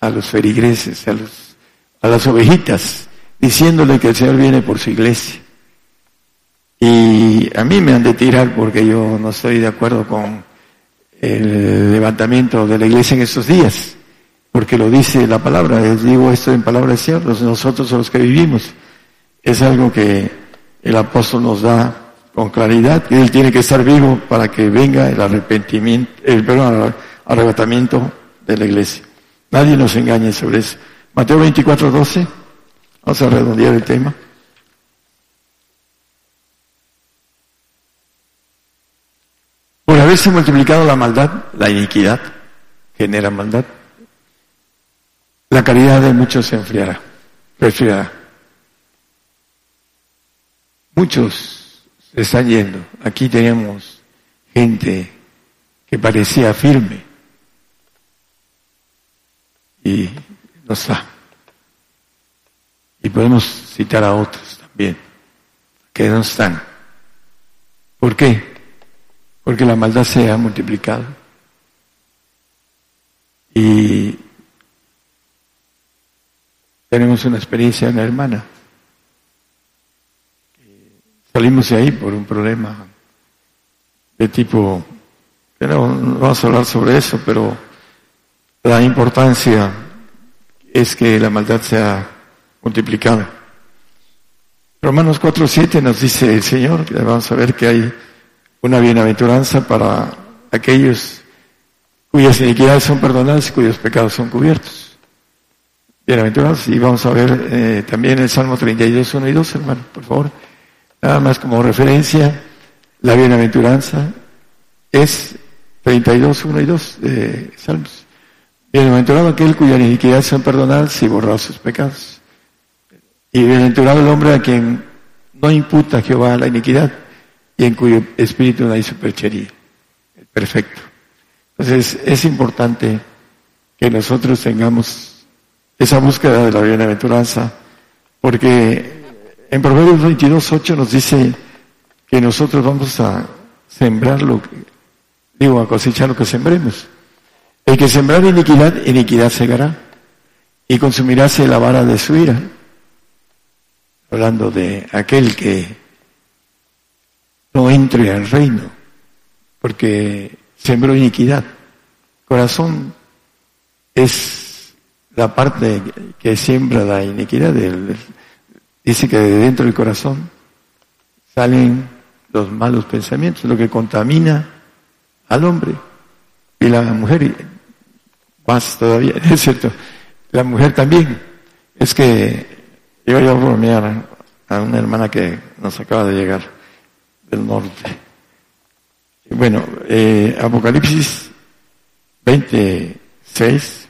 a 0.00 0.10
los 0.10 0.26
ferigreses, 0.26 1.06
a, 1.08 1.12
los, 1.12 1.56
a 2.02 2.08
las 2.08 2.26
ovejitas, 2.26 3.08
diciéndole 3.38 3.98
que 3.98 4.08
el 4.08 4.16
Señor 4.16 4.36
viene 4.36 4.62
por 4.62 4.78
su 4.78 4.90
iglesia. 4.90 5.40
Y 6.80 7.50
a 7.54 7.62
mí 7.62 7.82
me 7.82 7.92
han 7.92 8.02
de 8.02 8.14
tirar 8.14 8.54
porque 8.56 8.86
yo 8.86 9.18
no 9.20 9.28
estoy 9.28 9.58
de 9.58 9.66
acuerdo 9.66 10.06
con 10.06 10.42
el 11.20 11.92
levantamiento 11.92 12.66
de 12.66 12.78
la 12.78 12.86
iglesia 12.86 13.16
en 13.16 13.22
estos 13.22 13.46
días, 13.46 13.94
porque 14.50 14.78
lo 14.78 14.90
dice 14.90 15.26
la 15.26 15.38
palabra, 15.38 15.78
digo 15.94 16.32
esto 16.32 16.54
en 16.54 16.62
palabra 16.62 16.92
de 16.92 16.96
Señor, 16.96 17.26
nosotros 17.42 17.92
los 17.92 18.10
que 18.10 18.18
vivimos. 18.18 18.72
Es 19.42 19.60
algo 19.60 19.92
que 19.92 20.30
el 20.82 20.96
apóstol 20.96 21.42
nos 21.42 21.60
da 21.60 22.14
con 22.34 22.48
claridad 22.48 23.04
que 23.04 23.20
él 23.20 23.30
tiene 23.30 23.52
que 23.52 23.58
estar 23.58 23.84
vivo 23.84 24.18
para 24.26 24.48
que 24.48 24.70
venga 24.70 25.10
el 25.10 25.20
arrepentimiento, 25.20 26.10
el 26.24 26.44
perdón, 26.46 26.94
arrebatamiento 27.26 28.10
de 28.46 28.56
la 28.56 28.64
iglesia. 28.64 29.04
Nadie 29.50 29.76
nos 29.76 29.94
engañe 29.96 30.32
sobre 30.32 30.60
eso. 30.60 30.78
Mateo 31.12 31.38
24, 31.40 31.90
12. 31.90 32.26
Vamos 33.04 33.22
a 33.22 33.28
redondear 33.28 33.74
el 33.74 33.82
tema. 33.82 34.14
Haberse 40.10 40.30
multiplicado 40.32 40.84
la 40.84 40.96
maldad, 40.96 41.44
la 41.56 41.70
iniquidad 41.70 42.20
genera 42.98 43.30
maldad. 43.30 43.64
La 45.50 45.62
caridad 45.62 46.00
de 46.00 46.12
muchos 46.12 46.46
se 46.46 46.56
enfriará, 46.56 47.00
resfriará. 47.60 48.10
Muchos 50.96 51.84
se 52.12 52.22
están 52.22 52.48
yendo. 52.48 52.84
Aquí 53.04 53.28
tenemos 53.28 54.00
gente 54.52 55.12
que 55.86 55.96
parecía 55.96 56.52
firme 56.54 57.04
y 59.84 60.10
no 60.64 60.74
está. 60.74 61.06
Y 63.00 63.08
podemos 63.10 63.44
citar 63.44 64.02
a 64.02 64.14
otros 64.16 64.58
también 64.58 64.96
que 65.92 66.08
no 66.08 66.20
están. 66.20 66.60
¿Por 68.00 68.16
qué? 68.16 68.49
Porque 69.50 69.64
la 69.64 69.74
maldad 69.74 70.04
se 70.04 70.30
ha 70.30 70.36
multiplicado. 70.36 71.02
Y 73.52 74.16
tenemos 76.88 77.24
una 77.24 77.36
experiencia 77.36 77.88
de 77.88 77.94
una 77.94 78.02
hermana 78.04 78.44
Salimos 81.32 81.68
de 81.68 81.76
ahí 81.78 81.90
por 81.90 82.14
un 82.14 82.24
problema 82.26 82.86
de 84.16 84.28
tipo, 84.28 84.84
no 85.58 85.88
vamos 86.20 86.44
a 86.44 86.46
hablar 86.46 86.64
sobre 86.64 86.96
eso, 86.96 87.20
pero 87.26 87.56
la 88.62 88.80
importancia 88.80 89.72
es 90.72 90.94
que 90.94 91.18
la 91.18 91.28
maldad 91.28 91.60
sea 91.60 92.08
multiplicada. 92.62 93.28
Romanos 94.80 95.20
4.7 95.20 95.82
nos 95.82 96.00
dice 96.00 96.32
el 96.32 96.44
Señor, 96.44 96.84
que 96.84 96.94
vamos 96.94 97.32
a 97.32 97.34
ver 97.34 97.52
que 97.52 97.66
hay 97.66 97.92
una 98.62 98.80
bienaventuranza 98.80 99.66
para 99.66 100.12
aquellos 100.50 101.22
cuyas 102.10 102.40
iniquidades 102.40 102.84
son 102.84 102.98
perdonadas 102.98 103.48
y 103.48 103.52
cuyos 103.52 103.78
pecados 103.78 104.12
son 104.12 104.28
cubiertos. 104.28 104.98
Bienaventurados. 106.06 106.68
Y 106.68 106.78
vamos 106.78 107.06
a 107.06 107.10
ver 107.10 107.48
eh, 107.50 107.84
también 107.88 108.18
el 108.18 108.28
Salmo 108.28 108.56
32, 108.56 109.14
1 109.14 109.28
y 109.28 109.32
2, 109.32 109.54
hermano, 109.54 109.80
por 109.92 110.04
favor. 110.04 110.30
Nada 111.00 111.20
más 111.20 111.38
como 111.38 111.62
referencia, 111.62 112.42
la 113.00 113.14
bienaventuranza 113.14 114.12
es 114.92 115.36
32, 115.82 116.44
1 116.44 116.60
y 116.60 116.64
2 116.66 116.96
de 117.00 117.50
Salmos. 117.56 118.04
Bienaventurado 118.72 119.28
aquel 119.28 119.56
cuya 119.56 119.76
iniquidad 119.76 120.22
son 120.22 120.42
perdonadas 120.42 121.02
y 121.02 121.08
borrados 121.08 121.42
sus 121.42 121.58
pecados. 121.58 122.20
Y 123.32 123.42
bienaventurado 123.44 124.00
el 124.00 124.08
hombre 124.08 124.34
a 124.34 124.42
quien 124.42 124.84
no 125.32 125.50
imputa 125.50 126.02
Jehová 126.02 126.36
la 126.36 126.48
iniquidad 126.48 126.92
y 127.60 127.66
en 127.66 127.74
cuyo 127.74 128.02
espíritu 128.16 128.64
no 128.64 128.72
hay 128.72 128.82
superchería. 128.82 129.48
Perfecto. 130.32 130.80
Entonces 131.58 131.98
es 132.06 132.24
importante 132.24 132.98
que 133.76 133.90
nosotros 133.90 134.40
tengamos 134.40 135.26
esa 135.78 135.98
búsqueda 135.98 136.46
de 136.46 136.52
la 136.52 136.62
bienaventuranza, 136.62 137.52
porque 138.18 139.02
en 139.50 139.60
Proverbios 139.60 140.00
22, 140.00 140.52
8 140.52 140.74
nos 140.76 140.90
dice 140.90 141.34
que 142.06 142.18
nosotros 142.18 142.64
vamos 142.64 142.98
a 142.98 143.26
sembrar 143.68 144.22
lo 144.22 144.40
que, 144.40 144.48
digo, 145.38 145.60
a 145.60 145.68
cosechar 145.68 146.08
lo 146.08 146.16
que 146.16 146.24
sembremos. 146.24 146.86
El 147.66 147.76
que 147.76 147.88
sembrar 147.88 148.24
iniquidad, 148.24 148.86
iniquidad 148.86 149.28
segará, 149.28 149.76
y 150.66 150.78
consumiráse 150.78 151.46
la 151.46 151.58
vara 151.58 151.84
de 151.84 151.98
su 151.98 152.16
ira. 152.16 152.40
Hablando 154.10 154.50
de 154.50 154.86
aquel 154.92 155.36
que 155.36 155.79
no 157.52 157.70
entre 157.70 158.12
al 158.12 158.28
reino, 158.28 158.62
porque 159.60 160.36
sembró 160.56 160.94
iniquidad. 160.94 161.44
Corazón 162.24 162.94
es 163.94 164.74
la 165.16 165.34
parte 165.34 165.82
que 166.18 166.36
siembra 166.36 166.84
la 166.84 167.02
iniquidad, 167.04 167.52
Dice 168.82 169.08
que 169.08 169.18
de 169.18 169.38
dentro 169.38 169.64
del 169.66 169.74
corazón 169.74 170.30
salen 171.34 171.86
los 172.32 172.50
malos 172.50 172.86
pensamientos, 172.86 173.44
lo 173.44 173.56
que 173.56 173.68
contamina 173.68 174.48
al 175.28 175.44
hombre. 175.44 175.74
Y 176.58 176.68
la 176.68 176.82
mujer, 176.82 177.34
más 178.46 178.78
todavía, 178.78 179.14
es 179.30 179.40
cierto, 179.40 179.70
la 180.30 180.44
mujer 180.44 180.74
también. 180.74 181.20
Es 181.76 181.94
que 181.94 182.46
yo 183.06 183.20
iba 183.20 183.30
a 183.30 183.34
bromear 183.34 184.06
a 184.48 184.60
una 184.60 184.78
hermana 184.78 185.10
que 185.10 185.38
nos 185.60 185.78
acaba 185.78 186.04
de 186.04 186.14
llegar 186.14 186.59
del 187.30 187.46
norte. 187.46 187.98
Bueno, 189.30 189.64
eh, 189.88 190.36
Apocalipsis 190.40 191.30
26, 192.24 193.88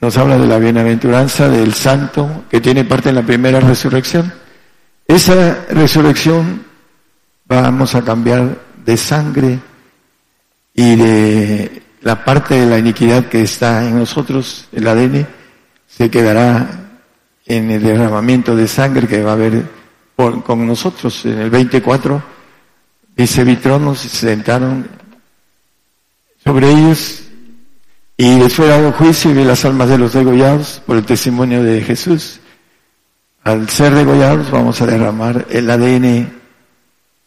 nos 0.00 0.16
habla 0.16 0.36
de 0.36 0.46
la 0.46 0.58
bienaventuranza 0.58 1.48
del 1.48 1.74
santo 1.74 2.44
que 2.50 2.60
tiene 2.60 2.84
parte 2.84 3.10
en 3.10 3.14
la 3.14 3.22
primera 3.22 3.60
resurrección. 3.60 4.32
Esa 5.06 5.66
resurrección 5.70 6.64
vamos 7.46 7.94
a 7.94 8.02
cambiar 8.02 8.58
de 8.84 8.96
sangre 8.96 9.60
y 10.74 10.96
de 10.96 11.82
la 12.00 12.24
parte 12.24 12.54
de 12.54 12.66
la 12.66 12.78
iniquidad 12.78 13.26
que 13.26 13.42
está 13.42 13.86
en 13.86 13.96
nosotros, 13.96 14.68
el 14.72 14.88
ADN, 14.88 15.26
se 15.86 16.10
quedará 16.10 16.66
en 17.46 17.70
el 17.70 17.82
derramamiento 17.82 18.56
de 18.56 18.66
sangre 18.66 19.06
que 19.06 19.22
va 19.22 19.30
a 19.30 19.34
haber 19.34 19.81
con 20.30 20.66
nosotros. 20.66 21.24
En 21.24 21.38
el 21.38 21.50
24 21.50 22.22
dice 23.16 23.44
Vitronos 23.44 23.98
se 24.00 24.08
sentaron 24.08 24.88
sobre 26.42 26.70
ellos 26.70 27.22
y 28.16 28.38
les 28.38 28.54
fue 28.54 28.68
dado 28.68 28.92
juicio 28.92 29.30
y 29.30 29.34
vi 29.34 29.44
las 29.44 29.64
almas 29.64 29.88
de 29.88 29.98
los 29.98 30.12
degollados 30.12 30.82
por 30.86 30.96
el 30.96 31.04
testimonio 31.04 31.62
de 31.62 31.80
Jesús. 31.82 32.40
Al 33.42 33.68
ser 33.68 33.94
degollados 33.94 34.50
vamos 34.50 34.80
a 34.80 34.86
derramar 34.86 35.46
el 35.50 35.68
ADN 35.68 36.04
en 36.04 36.30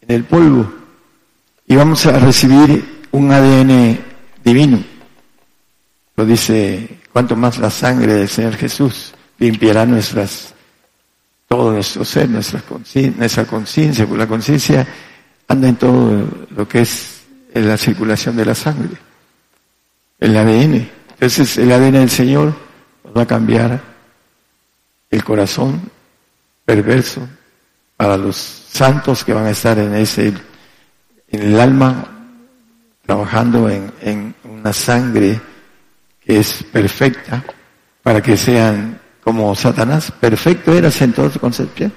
el 0.08 0.24
polvo 0.24 0.72
y 1.66 1.76
vamos 1.76 2.06
a 2.06 2.18
recibir 2.18 3.04
un 3.12 3.30
ADN 3.30 3.98
divino. 4.42 4.82
Lo 6.16 6.24
dice, 6.24 7.00
cuanto 7.12 7.36
más 7.36 7.58
la 7.58 7.70
sangre 7.70 8.14
del 8.14 8.28
Señor 8.28 8.54
Jesús 8.56 9.12
limpiará 9.38 9.84
nuestras, 9.84 10.54
todo 11.48 11.72
nuestro 11.72 12.04
ser, 12.04 12.28
nuestra 12.28 12.60
conciencia, 13.44 14.06
pues 14.06 14.18
la 14.18 14.26
conciencia 14.26 14.86
anda 15.48 15.68
en 15.68 15.76
todo 15.76 16.26
lo 16.50 16.68
que 16.68 16.80
es 16.80 17.22
la 17.54 17.76
circulación 17.76 18.36
de 18.36 18.44
la 18.44 18.54
sangre, 18.54 18.96
el 20.18 20.36
ADN. 20.36 20.90
Entonces 21.10 21.56
el 21.58 21.72
ADN 21.72 21.92
del 21.92 22.10
Señor 22.10 22.54
nos 23.04 23.16
va 23.16 23.22
a 23.22 23.26
cambiar 23.26 23.80
el 25.10 25.24
corazón 25.24 25.90
perverso 26.64 27.26
para 27.96 28.16
los 28.16 28.36
santos 28.36 29.24
que 29.24 29.32
van 29.32 29.46
a 29.46 29.50
estar 29.50 29.78
en 29.78 29.94
ese, 29.94 30.34
en 31.28 31.42
el 31.42 31.60
alma, 31.60 32.04
trabajando 33.06 33.70
en, 33.70 33.92
en 34.02 34.34
una 34.44 34.72
sangre 34.72 35.40
que 36.24 36.40
es 36.40 36.64
perfecta, 36.64 37.42
para 38.02 38.20
que 38.20 38.36
sean 38.36 39.00
como 39.26 39.56
Satanás. 39.56 40.12
Perfecto 40.12 40.72
eras 40.72 41.02
en 41.02 41.12
toda 41.12 41.28
su 41.30 41.40
concepción. 41.40 41.92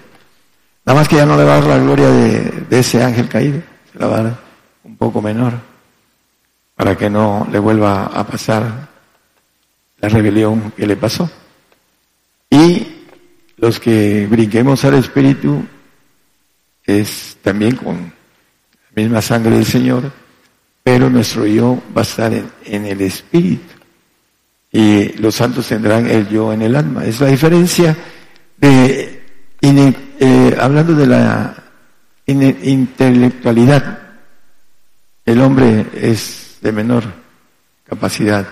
Nada 0.84 1.00
más 1.00 1.08
que 1.08 1.18
ya 1.18 1.28
no 1.28 1.38
le 1.38 1.44
va 1.44 1.58
a 1.58 1.62
dar 1.62 1.70
la 1.70 1.78
gloria 1.78 2.10
de, 2.10 2.80
ese 2.80 3.04
ángel 3.04 3.30
caído, 3.30 3.62
se 3.94 4.00
la 4.00 4.08
va 4.08 4.18
a 4.18 4.24
dar 4.24 4.40
un 4.84 4.98
poco 4.98 5.22
menor, 5.22 5.54
para 6.74 6.98
que 6.98 7.08
no 7.08 7.48
le 7.52 7.60
vuelva 7.60 8.06
a 8.06 8.26
pasar 8.26 8.90
la 10.00 10.10
rebelión 10.10 10.74
que 10.76 10.88
le 10.88 10.96
pasó. 10.96 11.30
Y 12.50 13.06
los 13.58 13.80
que 13.80 14.26
brinquemos 14.26 14.84
al 14.86 14.96
Espíritu 14.96 15.64
es 16.84 17.38
también 17.44 17.76
con 17.76 17.96
la 17.96 19.04
misma 19.04 19.22
sangre 19.22 19.52
del 19.52 19.66
Señor, 19.66 20.12
pero 20.82 21.12
nuestro 21.12 21.46
yo 21.46 21.80
va 21.96 22.02
a 22.02 22.06
estar 22.06 22.34
en, 22.34 22.86
el 22.86 23.02
Espíritu. 23.02 23.79
Y 24.72 25.14
los 25.14 25.36
santos 25.36 25.68
tendrán 25.68 26.08
el 26.08 26.30
yo 26.30 26.54
en 26.54 26.62
el 26.62 26.76
alma. 26.76 27.06
Es 27.06 27.20
la 27.20 27.28
diferencia 27.28 27.96
de, 28.58 29.24
eh, 29.62 30.58
hablando 30.60 30.94
de 30.94 31.08
la 31.08 31.56
intelectualidad, 32.28 34.00
el 35.26 35.42
hombre 35.42 35.88
es 35.94 36.58
de 36.62 36.72
menor 36.72 37.04
capacidad. 37.88 38.48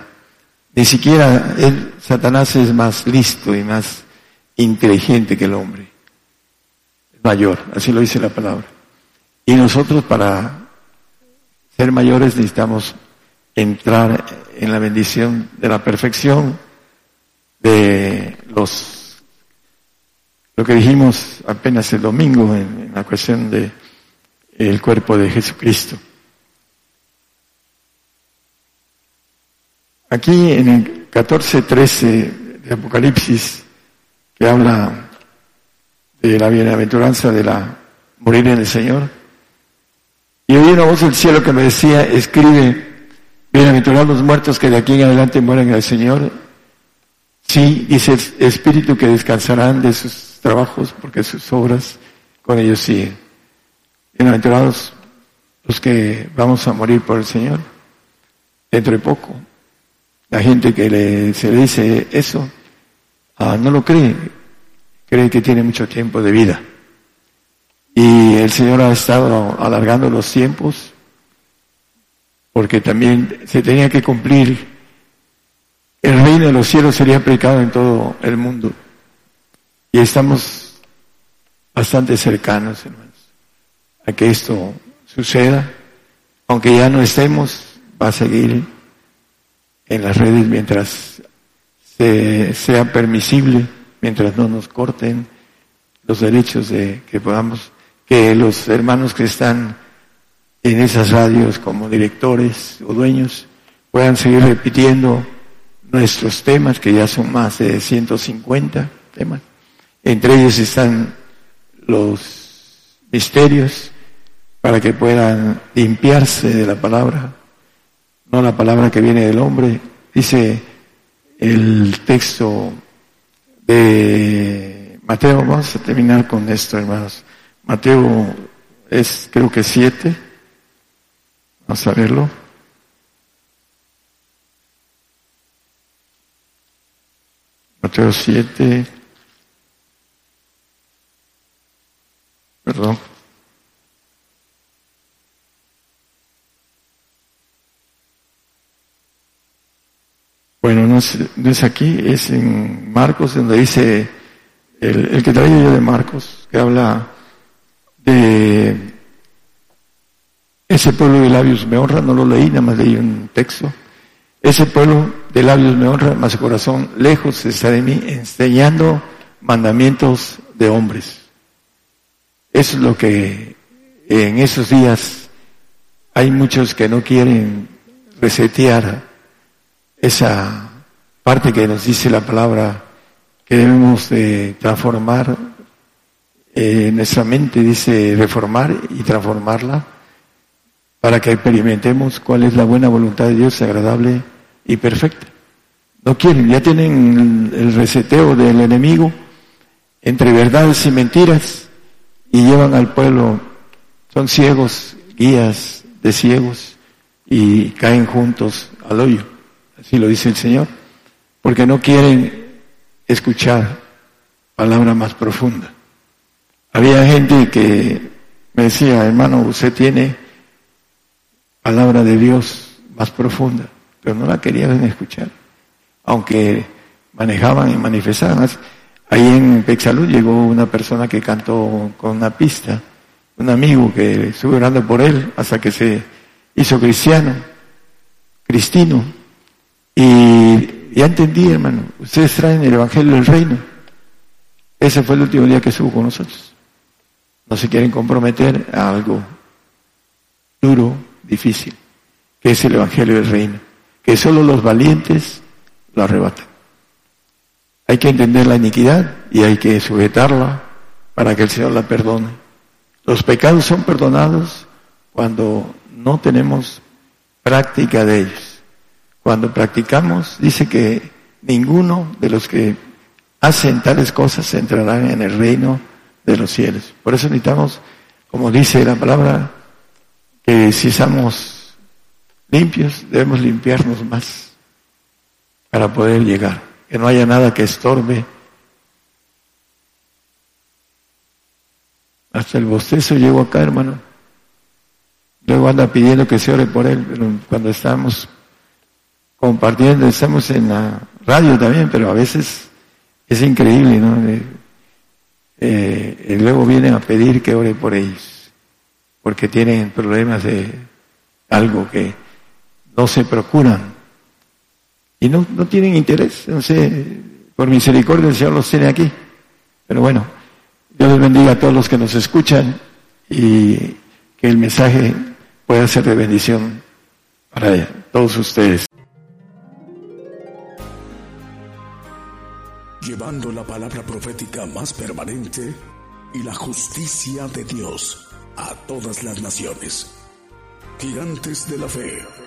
Ni 0.74 0.86
siquiera 0.86 1.56
el 1.58 1.94
Satanás 2.00 2.56
es 2.56 2.74
más 2.74 3.06
listo 3.08 3.56
y 3.56 3.64
más 3.64 4.04
inteligente 4.56 5.38
que 5.38 5.46
el 5.46 5.54
hombre. 5.54 5.88
Es 7.14 7.24
mayor, 7.24 7.60
así 7.76 7.92
lo 7.92 8.02
dice 8.02 8.20
la 8.20 8.30
palabra. 8.30 8.66
Y 9.46 9.56
nosotros 9.56 10.04
para 10.04 10.68
ser 11.76 11.92
mayores 11.92 12.36
necesitamos 12.36 12.96
entrar 13.58 14.24
en 14.56 14.72
la 14.72 14.78
bendición 14.78 15.50
de 15.58 15.68
la 15.68 15.84
perfección 15.84 16.60
de 17.60 18.38
los 18.54 19.18
lo 20.56 20.64
que 20.64 20.76
dijimos 20.76 21.40
apenas 21.48 21.92
el 21.94 22.02
domingo 22.02 22.56
en, 22.56 22.92
la 22.94 23.04
cuestión 23.04 23.50
de 23.50 23.72
el 24.58 24.80
cuerpo 24.80 25.18
de 25.18 25.30
Jesucristo. 25.30 25.98
Aquí 30.10 30.52
en 30.52 30.68
el 30.68 31.10
14:13 31.10 32.62
de 32.62 32.74
Apocalipsis 32.74 33.64
que 34.36 34.48
habla 34.48 35.10
de 36.22 36.40
la 36.40 36.50
bienaventuranza 36.50 37.32
de 37.32 37.44
la 37.44 37.76
morir 38.20 38.48
en 38.48 38.60
el 38.60 38.68
Señor. 38.68 39.10
Y 40.46 40.56
oí 40.56 40.72
una 40.74 40.86
voz 40.86 41.02
del 41.02 41.16
cielo 41.16 41.42
que 41.44 41.52
me 41.52 41.64
decía, 41.64 42.04
escribe, 42.04 42.87
bienaventurados 43.52 44.08
los 44.08 44.22
muertos 44.22 44.60
que 44.60 44.70
de 44.70 44.78
aquí 44.78 44.94
en 44.94 45.04
adelante 45.04 45.42
mueren 45.42 45.70
en 45.70 45.76
el 45.76 45.84
Señor. 45.84 46.32
Sí, 47.42 47.86
dice 47.90 48.18
Espíritu 48.40 48.98
que 48.98 49.08
descansarán 49.08 49.82
de 49.82 49.94
sus 49.94 50.40
trabajos 50.42 50.94
porque 51.02 51.24
sus 51.24 51.52
obras 51.54 51.98
con 52.42 52.60
ellos 52.60 52.80
siguen. 52.80 53.18
Bienaventurados 54.14 54.94
los 55.64 55.80
que 55.80 56.30
vamos 56.36 56.68
a 56.68 56.74
morir 56.74 57.02
por 57.02 57.18
el 57.18 57.26
Señor 57.26 57.60
dentro 58.72 58.94
de 58.94 59.00
poco. 59.00 59.34
La 60.30 60.42
gente 60.42 60.74
que 60.74 60.90
le, 60.90 61.34
se 61.34 61.52
le 61.52 61.58
dice 61.62 62.08
eso, 62.12 62.50
Ah, 63.40 63.56
no 63.56 63.70
lo 63.70 63.86
cree, 63.86 64.16
cree 65.08 65.30
que 65.30 65.42
tiene 65.42 65.62
mucho 65.62 65.88
tiempo 65.88 66.22
de 66.22 66.32
vida. 66.32 66.60
Y 67.94 68.36
el 68.36 68.52
Señor 68.52 68.82
ha 68.82 68.92
estado 68.92 69.56
alargando 69.60 70.10
los 70.10 70.32
tiempos 70.32 70.94
porque 72.58 72.82
también 72.82 73.42
se 73.46 73.62
tenía 73.62 73.88
que 73.88 74.02
cumplir. 74.02 74.58
El 76.02 76.24
reino 76.24 76.48
de 76.48 76.52
los 76.52 76.66
cielos 76.66 76.96
sería 76.96 77.18
aplicado 77.18 77.62
en 77.62 77.70
todo 77.70 78.16
el 78.24 78.36
mundo. 78.36 78.74
Y 79.92 80.00
estamos 80.00 80.82
bastante 81.72 82.18
cercanos, 82.18 82.84
hermanos, 82.84 83.14
a 84.08 84.12
que 84.12 84.32
esto 84.32 84.74
suceda. 85.06 85.72
Aunque 86.48 86.76
ya 86.76 86.90
no 86.90 87.00
estemos, 87.00 87.80
va 88.02 88.08
a 88.08 88.12
seguir 88.12 88.64
en 89.86 90.02
las 90.02 90.18
redes 90.18 90.48
mientras 90.48 91.22
sea 91.96 92.92
permisible 92.92 93.68
mientras 94.02 94.36
no 94.36 94.48
nos 94.48 94.68
corten 94.68 95.28
los 96.08 96.22
derechos 96.22 96.70
de 96.70 97.04
que 97.06 97.20
podamos, 97.20 97.72
que 98.04 98.34
los 98.34 98.68
hermanos 98.68 99.14
que 99.14 99.26
están 99.26 99.78
en 100.72 100.82
esas 100.82 101.12
radios 101.12 101.60
como 101.60 101.90
directores 101.90 102.80
o 102.86 102.94
dueños 102.94 103.48
puedan 103.92 104.16
seguir 104.16 104.42
repitiendo 104.42 105.26
nuestros 105.92 106.44
temas, 106.44 106.80
que 106.80 106.94
ya 106.94 107.08
son 107.08 107.32
más 107.32 107.60
de 107.60 107.80
150 107.80 108.90
temas. 109.14 109.42
Entre 110.04 110.36
ellos 110.36 110.60
están 110.60 111.14
los 111.86 113.00
misterios 113.12 113.92
para 114.62 114.80
que 114.82 114.94
puedan 114.94 115.62
limpiarse 115.74 116.54
de 116.54 116.66
la 116.66 116.76
palabra, 116.76 117.34
no 118.32 118.42
la 118.42 118.56
palabra 118.56 118.92
que 118.92 119.02
viene 119.02 119.26
del 119.28 119.40
hombre. 119.40 119.80
Dice 120.14 120.62
el 121.40 122.00
texto 122.06 122.74
de 123.62 125.00
Mateo. 125.04 125.38
Vamos 125.38 125.76
a 125.76 125.80
terminar 125.80 126.28
con 126.28 126.50
esto, 126.50 126.78
hermanos. 126.78 127.24
Mateo 127.64 128.36
es, 128.90 129.30
creo 129.32 129.50
que 129.50 129.64
siete. 129.64 130.27
A 131.68 131.92
verlo. 131.92 132.30
Mateo 137.82 138.12
siete. 138.12 138.86
Perdón. 142.64 142.98
Bueno, 150.62 150.86
no 150.86 150.98
es, 151.50 151.64
aquí, 151.64 151.98
es 152.04 152.30
en 152.30 152.92
Marcos, 152.92 153.36
donde 153.36 153.58
dice, 153.58 154.10
el, 154.82 155.24
que 155.24 155.32
traía 155.32 155.64
yo 155.64 155.72
de 155.72 155.80
Marcos, 155.80 156.48
que 156.52 156.58
habla 156.58 157.08
de 158.00 158.87
ese 160.78 160.94
pueblo 160.94 161.22
de 161.22 161.30
labios 161.32 161.66
me 161.66 161.76
honra, 161.76 162.02
no 162.02 162.14
lo 162.14 162.24
leí, 162.24 162.50
nada 162.50 162.62
más 162.62 162.78
leí 162.78 162.96
un 162.96 163.32
texto. 163.34 163.74
Ese 164.44 164.68
pueblo 164.68 165.12
de 165.34 165.42
labios 165.42 165.76
me 165.76 165.88
honra, 165.88 166.14
mas 166.14 166.38
corazón 166.38 166.92
lejos 167.00 167.44
está 167.48 167.72
de 167.72 167.82
mí, 167.82 168.00
enseñando 168.06 169.02
mandamientos 169.42 170.38
de 170.54 170.70
hombres. 170.70 171.22
Eso 172.54 172.78
es 172.78 172.84
lo 172.84 172.96
que 172.96 173.56
en 174.08 174.38
esos 174.38 174.70
días 174.70 175.30
hay 176.14 176.30
muchos 176.30 176.76
que 176.76 176.88
no 176.88 177.02
quieren 177.02 177.68
resetear 178.22 179.02
esa 179.98 180.70
parte 181.24 181.52
que 181.52 181.68
nos 181.68 181.86
dice 181.86 182.12
la 182.12 182.22
palabra 182.22 182.84
que 183.44 183.58
debemos 183.58 184.10
de 184.10 184.56
transformar 184.60 185.36
eh, 186.54 186.92
nuestra 186.94 187.24
mente, 187.24 187.62
dice 187.62 188.14
reformar 188.16 188.76
y 188.92 189.02
transformarla 189.02 189.97
para 191.00 191.20
que 191.20 191.32
experimentemos 191.32 192.20
cuál 192.20 192.44
es 192.44 192.56
la 192.56 192.64
buena 192.64 192.88
voluntad 192.88 193.28
de 193.28 193.36
Dios, 193.36 193.62
agradable 193.62 194.22
y 194.66 194.78
perfecta. 194.78 195.28
No 196.04 196.18
quieren, 196.18 196.50
ya 196.50 196.62
tienen 196.62 197.52
el 197.54 197.74
reseteo 197.74 198.36
del 198.36 198.62
enemigo 198.62 199.12
entre 200.02 200.32
verdades 200.32 200.86
y 200.86 200.92
mentiras 200.92 201.68
y 202.32 202.44
llevan 202.44 202.74
al 202.74 202.94
pueblo, 202.94 203.40
son 204.14 204.28
ciegos, 204.28 204.96
guías 205.18 205.84
de 206.02 206.12
ciegos 206.12 206.78
y 207.26 207.70
caen 207.72 208.06
juntos 208.06 208.70
al 208.90 209.00
hoyo 209.02 209.38
así 209.80 209.98
lo 209.98 210.08
dice 210.08 210.30
el 210.30 210.36
Señor, 210.36 210.68
porque 211.42 211.66
no 211.66 211.80
quieren 211.80 212.46
escuchar 213.08 213.80
palabra 214.56 214.94
más 214.94 215.14
profunda. 215.14 215.72
Había 216.74 217.06
gente 217.06 217.50
que 217.50 218.02
me 218.54 218.64
decía, 218.64 219.06
hermano, 219.06 219.42
usted 219.42 219.74
tiene 219.74 220.16
palabra 221.68 222.02
de 222.02 222.16
Dios 222.16 222.78
más 222.96 223.12
profunda. 223.12 223.66
pero 224.02 224.16
no 224.16 224.26
la 224.26 224.40
querían 224.40 224.82
escuchar, 224.86 225.28
aunque 226.06 226.66
manejaban 227.12 227.70
y 227.70 227.76
manifestaban. 227.76 228.48
Ahí 229.10 229.28
en 229.28 229.64
Pexalud 229.64 230.08
llegó 230.08 230.46
una 230.46 230.66
persona 230.66 231.10
que 231.10 231.20
cantó 231.20 231.92
con 231.98 232.16
una 232.16 232.30
pista, 232.30 232.82
un 233.36 233.50
amigo 233.50 233.94
que 233.94 234.30
estuvo 234.30 234.56
orando 234.56 234.82
por 234.88 235.02
él 235.02 235.34
hasta 235.36 235.60
que 235.60 235.70
se 235.70 236.02
hizo 236.56 236.80
cristiano, 236.80 237.36
cristino. 238.46 239.04
Y 239.94 240.94
ya 240.94 241.08
entendí, 241.08 241.52
hermano, 241.52 241.82
ustedes 242.00 242.34
traen 242.34 242.64
el 242.64 242.76
Evangelio 242.76 243.16
del 243.16 243.26
Reino. 243.26 243.58
Ese 244.80 245.04
fue 245.04 245.16
el 245.16 245.24
último 245.24 245.46
día 245.46 245.60
que 245.60 245.68
estuvo 245.68 245.92
con 245.92 246.04
nosotros. 246.04 246.54
No 247.46 247.58
se 247.58 247.68
quieren 247.68 247.92
comprometer 247.92 248.68
a 248.72 248.90
algo 248.92 249.22
duro, 250.62 251.07
difícil, 251.28 251.74
que 252.40 252.52
es 252.52 252.66
el 252.66 252.76
Evangelio 252.76 253.16
del 253.16 253.28
Reino, 253.28 253.60
que 254.02 254.18
solo 254.18 254.44
los 254.44 254.64
valientes 254.64 255.42
lo 255.94 256.04
arrebatan. 256.04 256.46
Hay 257.88 257.98
que 257.98 258.10
entender 258.10 258.48
la 258.48 258.56
iniquidad 258.56 259.16
y 259.32 259.44
hay 259.44 259.58
que 259.58 259.80
sujetarla 259.80 260.64
para 261.14 261.36
que 261.36 261.44
el 261.44 261.50
Señor 261.50 261.72
la 261.72 261.88
perdone. 261.88 262.30
Los 263.06 263.24
pecados 263.24 263.66
son 263.66 263.84
perdonados 263.84 264.68
cuando 265.14 265.74
no 265.96 266.20
tenemos 266.20 266.82
práctica 267.42 268.04
de 268.04 268.20
ellos. 268.20 268.62
Cuando 269.24 269.54
practicamos, 269.54 270.38
dice 270.40 270.68
que 270.68 271.12
ninguno 271.42 272.16
de 272.20 272.30
los 272.30 272.48
que 272.48 272.76
hacen 273.40 273.82
tales 273.82 274.12
cosas 274.12 274.54
entrarán 274.54 275.10
en 275.10 275.22
el 275.22 275.38
reino 275.38 275.80
de 276.26 276.38
los 276.38 276.52
cielos. 276.52 276.94
Por 277.04 277.14
eso 277.14 277.28
necesitamos, 277.30 277.80
como 278.30 278.52
dice 278.52 278.84
la 278.84 278.96
palabra, 278.96 279.52
si 280.48 280.88
estamos 280.88 281.76
limpios, 282.50 283.06
debemos 283.10 283.40
limpiarnos 283.42 284.04
más 284.06 284.52
para 285.70 285.94
poder 285.94 286.24
llegar 286.24 286.68
que 286.90 286.98
no 286.98 287.08
haya 287.08 287.26
nada 287.26 287.54
que 287.54 287.64
estorbe. 287.64 288.26
Hasta 292.32 292.58
el 292.58 292.66
bostezo 292.66 293.16
llegó 293.16 293.42
acá, 293.42 293.62
hermano. 293.62 294.00
Luego 295.46 295.70
anda 295.70 295.92
pidiendo 295.92 296.28
que 296.28 296.40
se 296.40 296.54
ore 296.54 296.66
por 296.66 296.86
él, 296.86 297.06
pero 297.10 297.32
cuando 297.50 297.70
estamos 297.70 298.28
compartiendo, 299.38 300.08
estamos 300.08 300.50
en 300.52 300.70
la 300.70 301.00
radio 301.26 301.58
también, 301.58 301.90
pero 301.90 302.10
a 302.10 302.14
veces 302.14 302.70
es 303.28 303.42
increíble, 303.42 303.98
¿no? 303.98 304.18
Eh, 305.60 306.26
y 306.30 306.36
luego 306.36 306.66
vienen 306.66 306.94
a 306.94 307.00
pedir 307.00 307.42
que 307.42 307.56
ore 307.56 307.74
por 307.74 307.94
ellos, 307.94 308.37
porque 309.28 309.50
tienen 309.50 309.90
problemas 309.90 310.42
de 310.42 310.74
algo 311.50 311.90
que 311.92 312.14
no 312.96 313.06
se 313.08 313.26
procuran 313.26 313.94
y 315.20 315.28
no, 315.28 315.46
no 315.54 315.68
tienen 315.68 315.98
interés. 315.98 316.48
No 316.48 316.62
sé, 316.62 317.20
por 317.54 317.68
misericordia 317.68 318.30
el 318.30 318.36
Señor 318.36 318.54
los 318.54 318.70
tiene 318.70 318.88
aquí. 318.88 319.12
Pero 319.86 320.00
bueno, 320.00 320.26
Dios 320.98 321.12
les 321.12 321.20
bendiga 321.20 321.52
a 321.52 321.60
todos 321.60 321.74
los 321.74 321.90
que 321.90 321.98
nos 321.98 322.16
escuchan 322.16 322.80
y 323.30 323.76
que 324.38 324.48
el 324.48 324.58
mensaje 324.58 325.14
pueda 325.66 325.86
ser 325.90 326.06
de 326.06 326.16
bendición 326.16 326.82
para 327.50 327.86
todos 328.14 328.38
ustedes. 328.38 328.86
Llevando 333.02 333.52
la 333.52 333.66
palabra 333.66 334.02
profética 334.04 334.66
más 334.68 334.94
permanente 334.94 335.76
y 336.34 336.44
la 336.44 336.56
justicia 336.56 337.46
de 337.50 337.66
Dios 337.66 338.27
a 338.58 338.74
todas 338.88 339.24
las 339.24 339.42
naciones. 339.42 340.12
Gigantes 341.00 341.70
de 341.70 341.78
la 341.78 341.88
fe. 341.88 342.47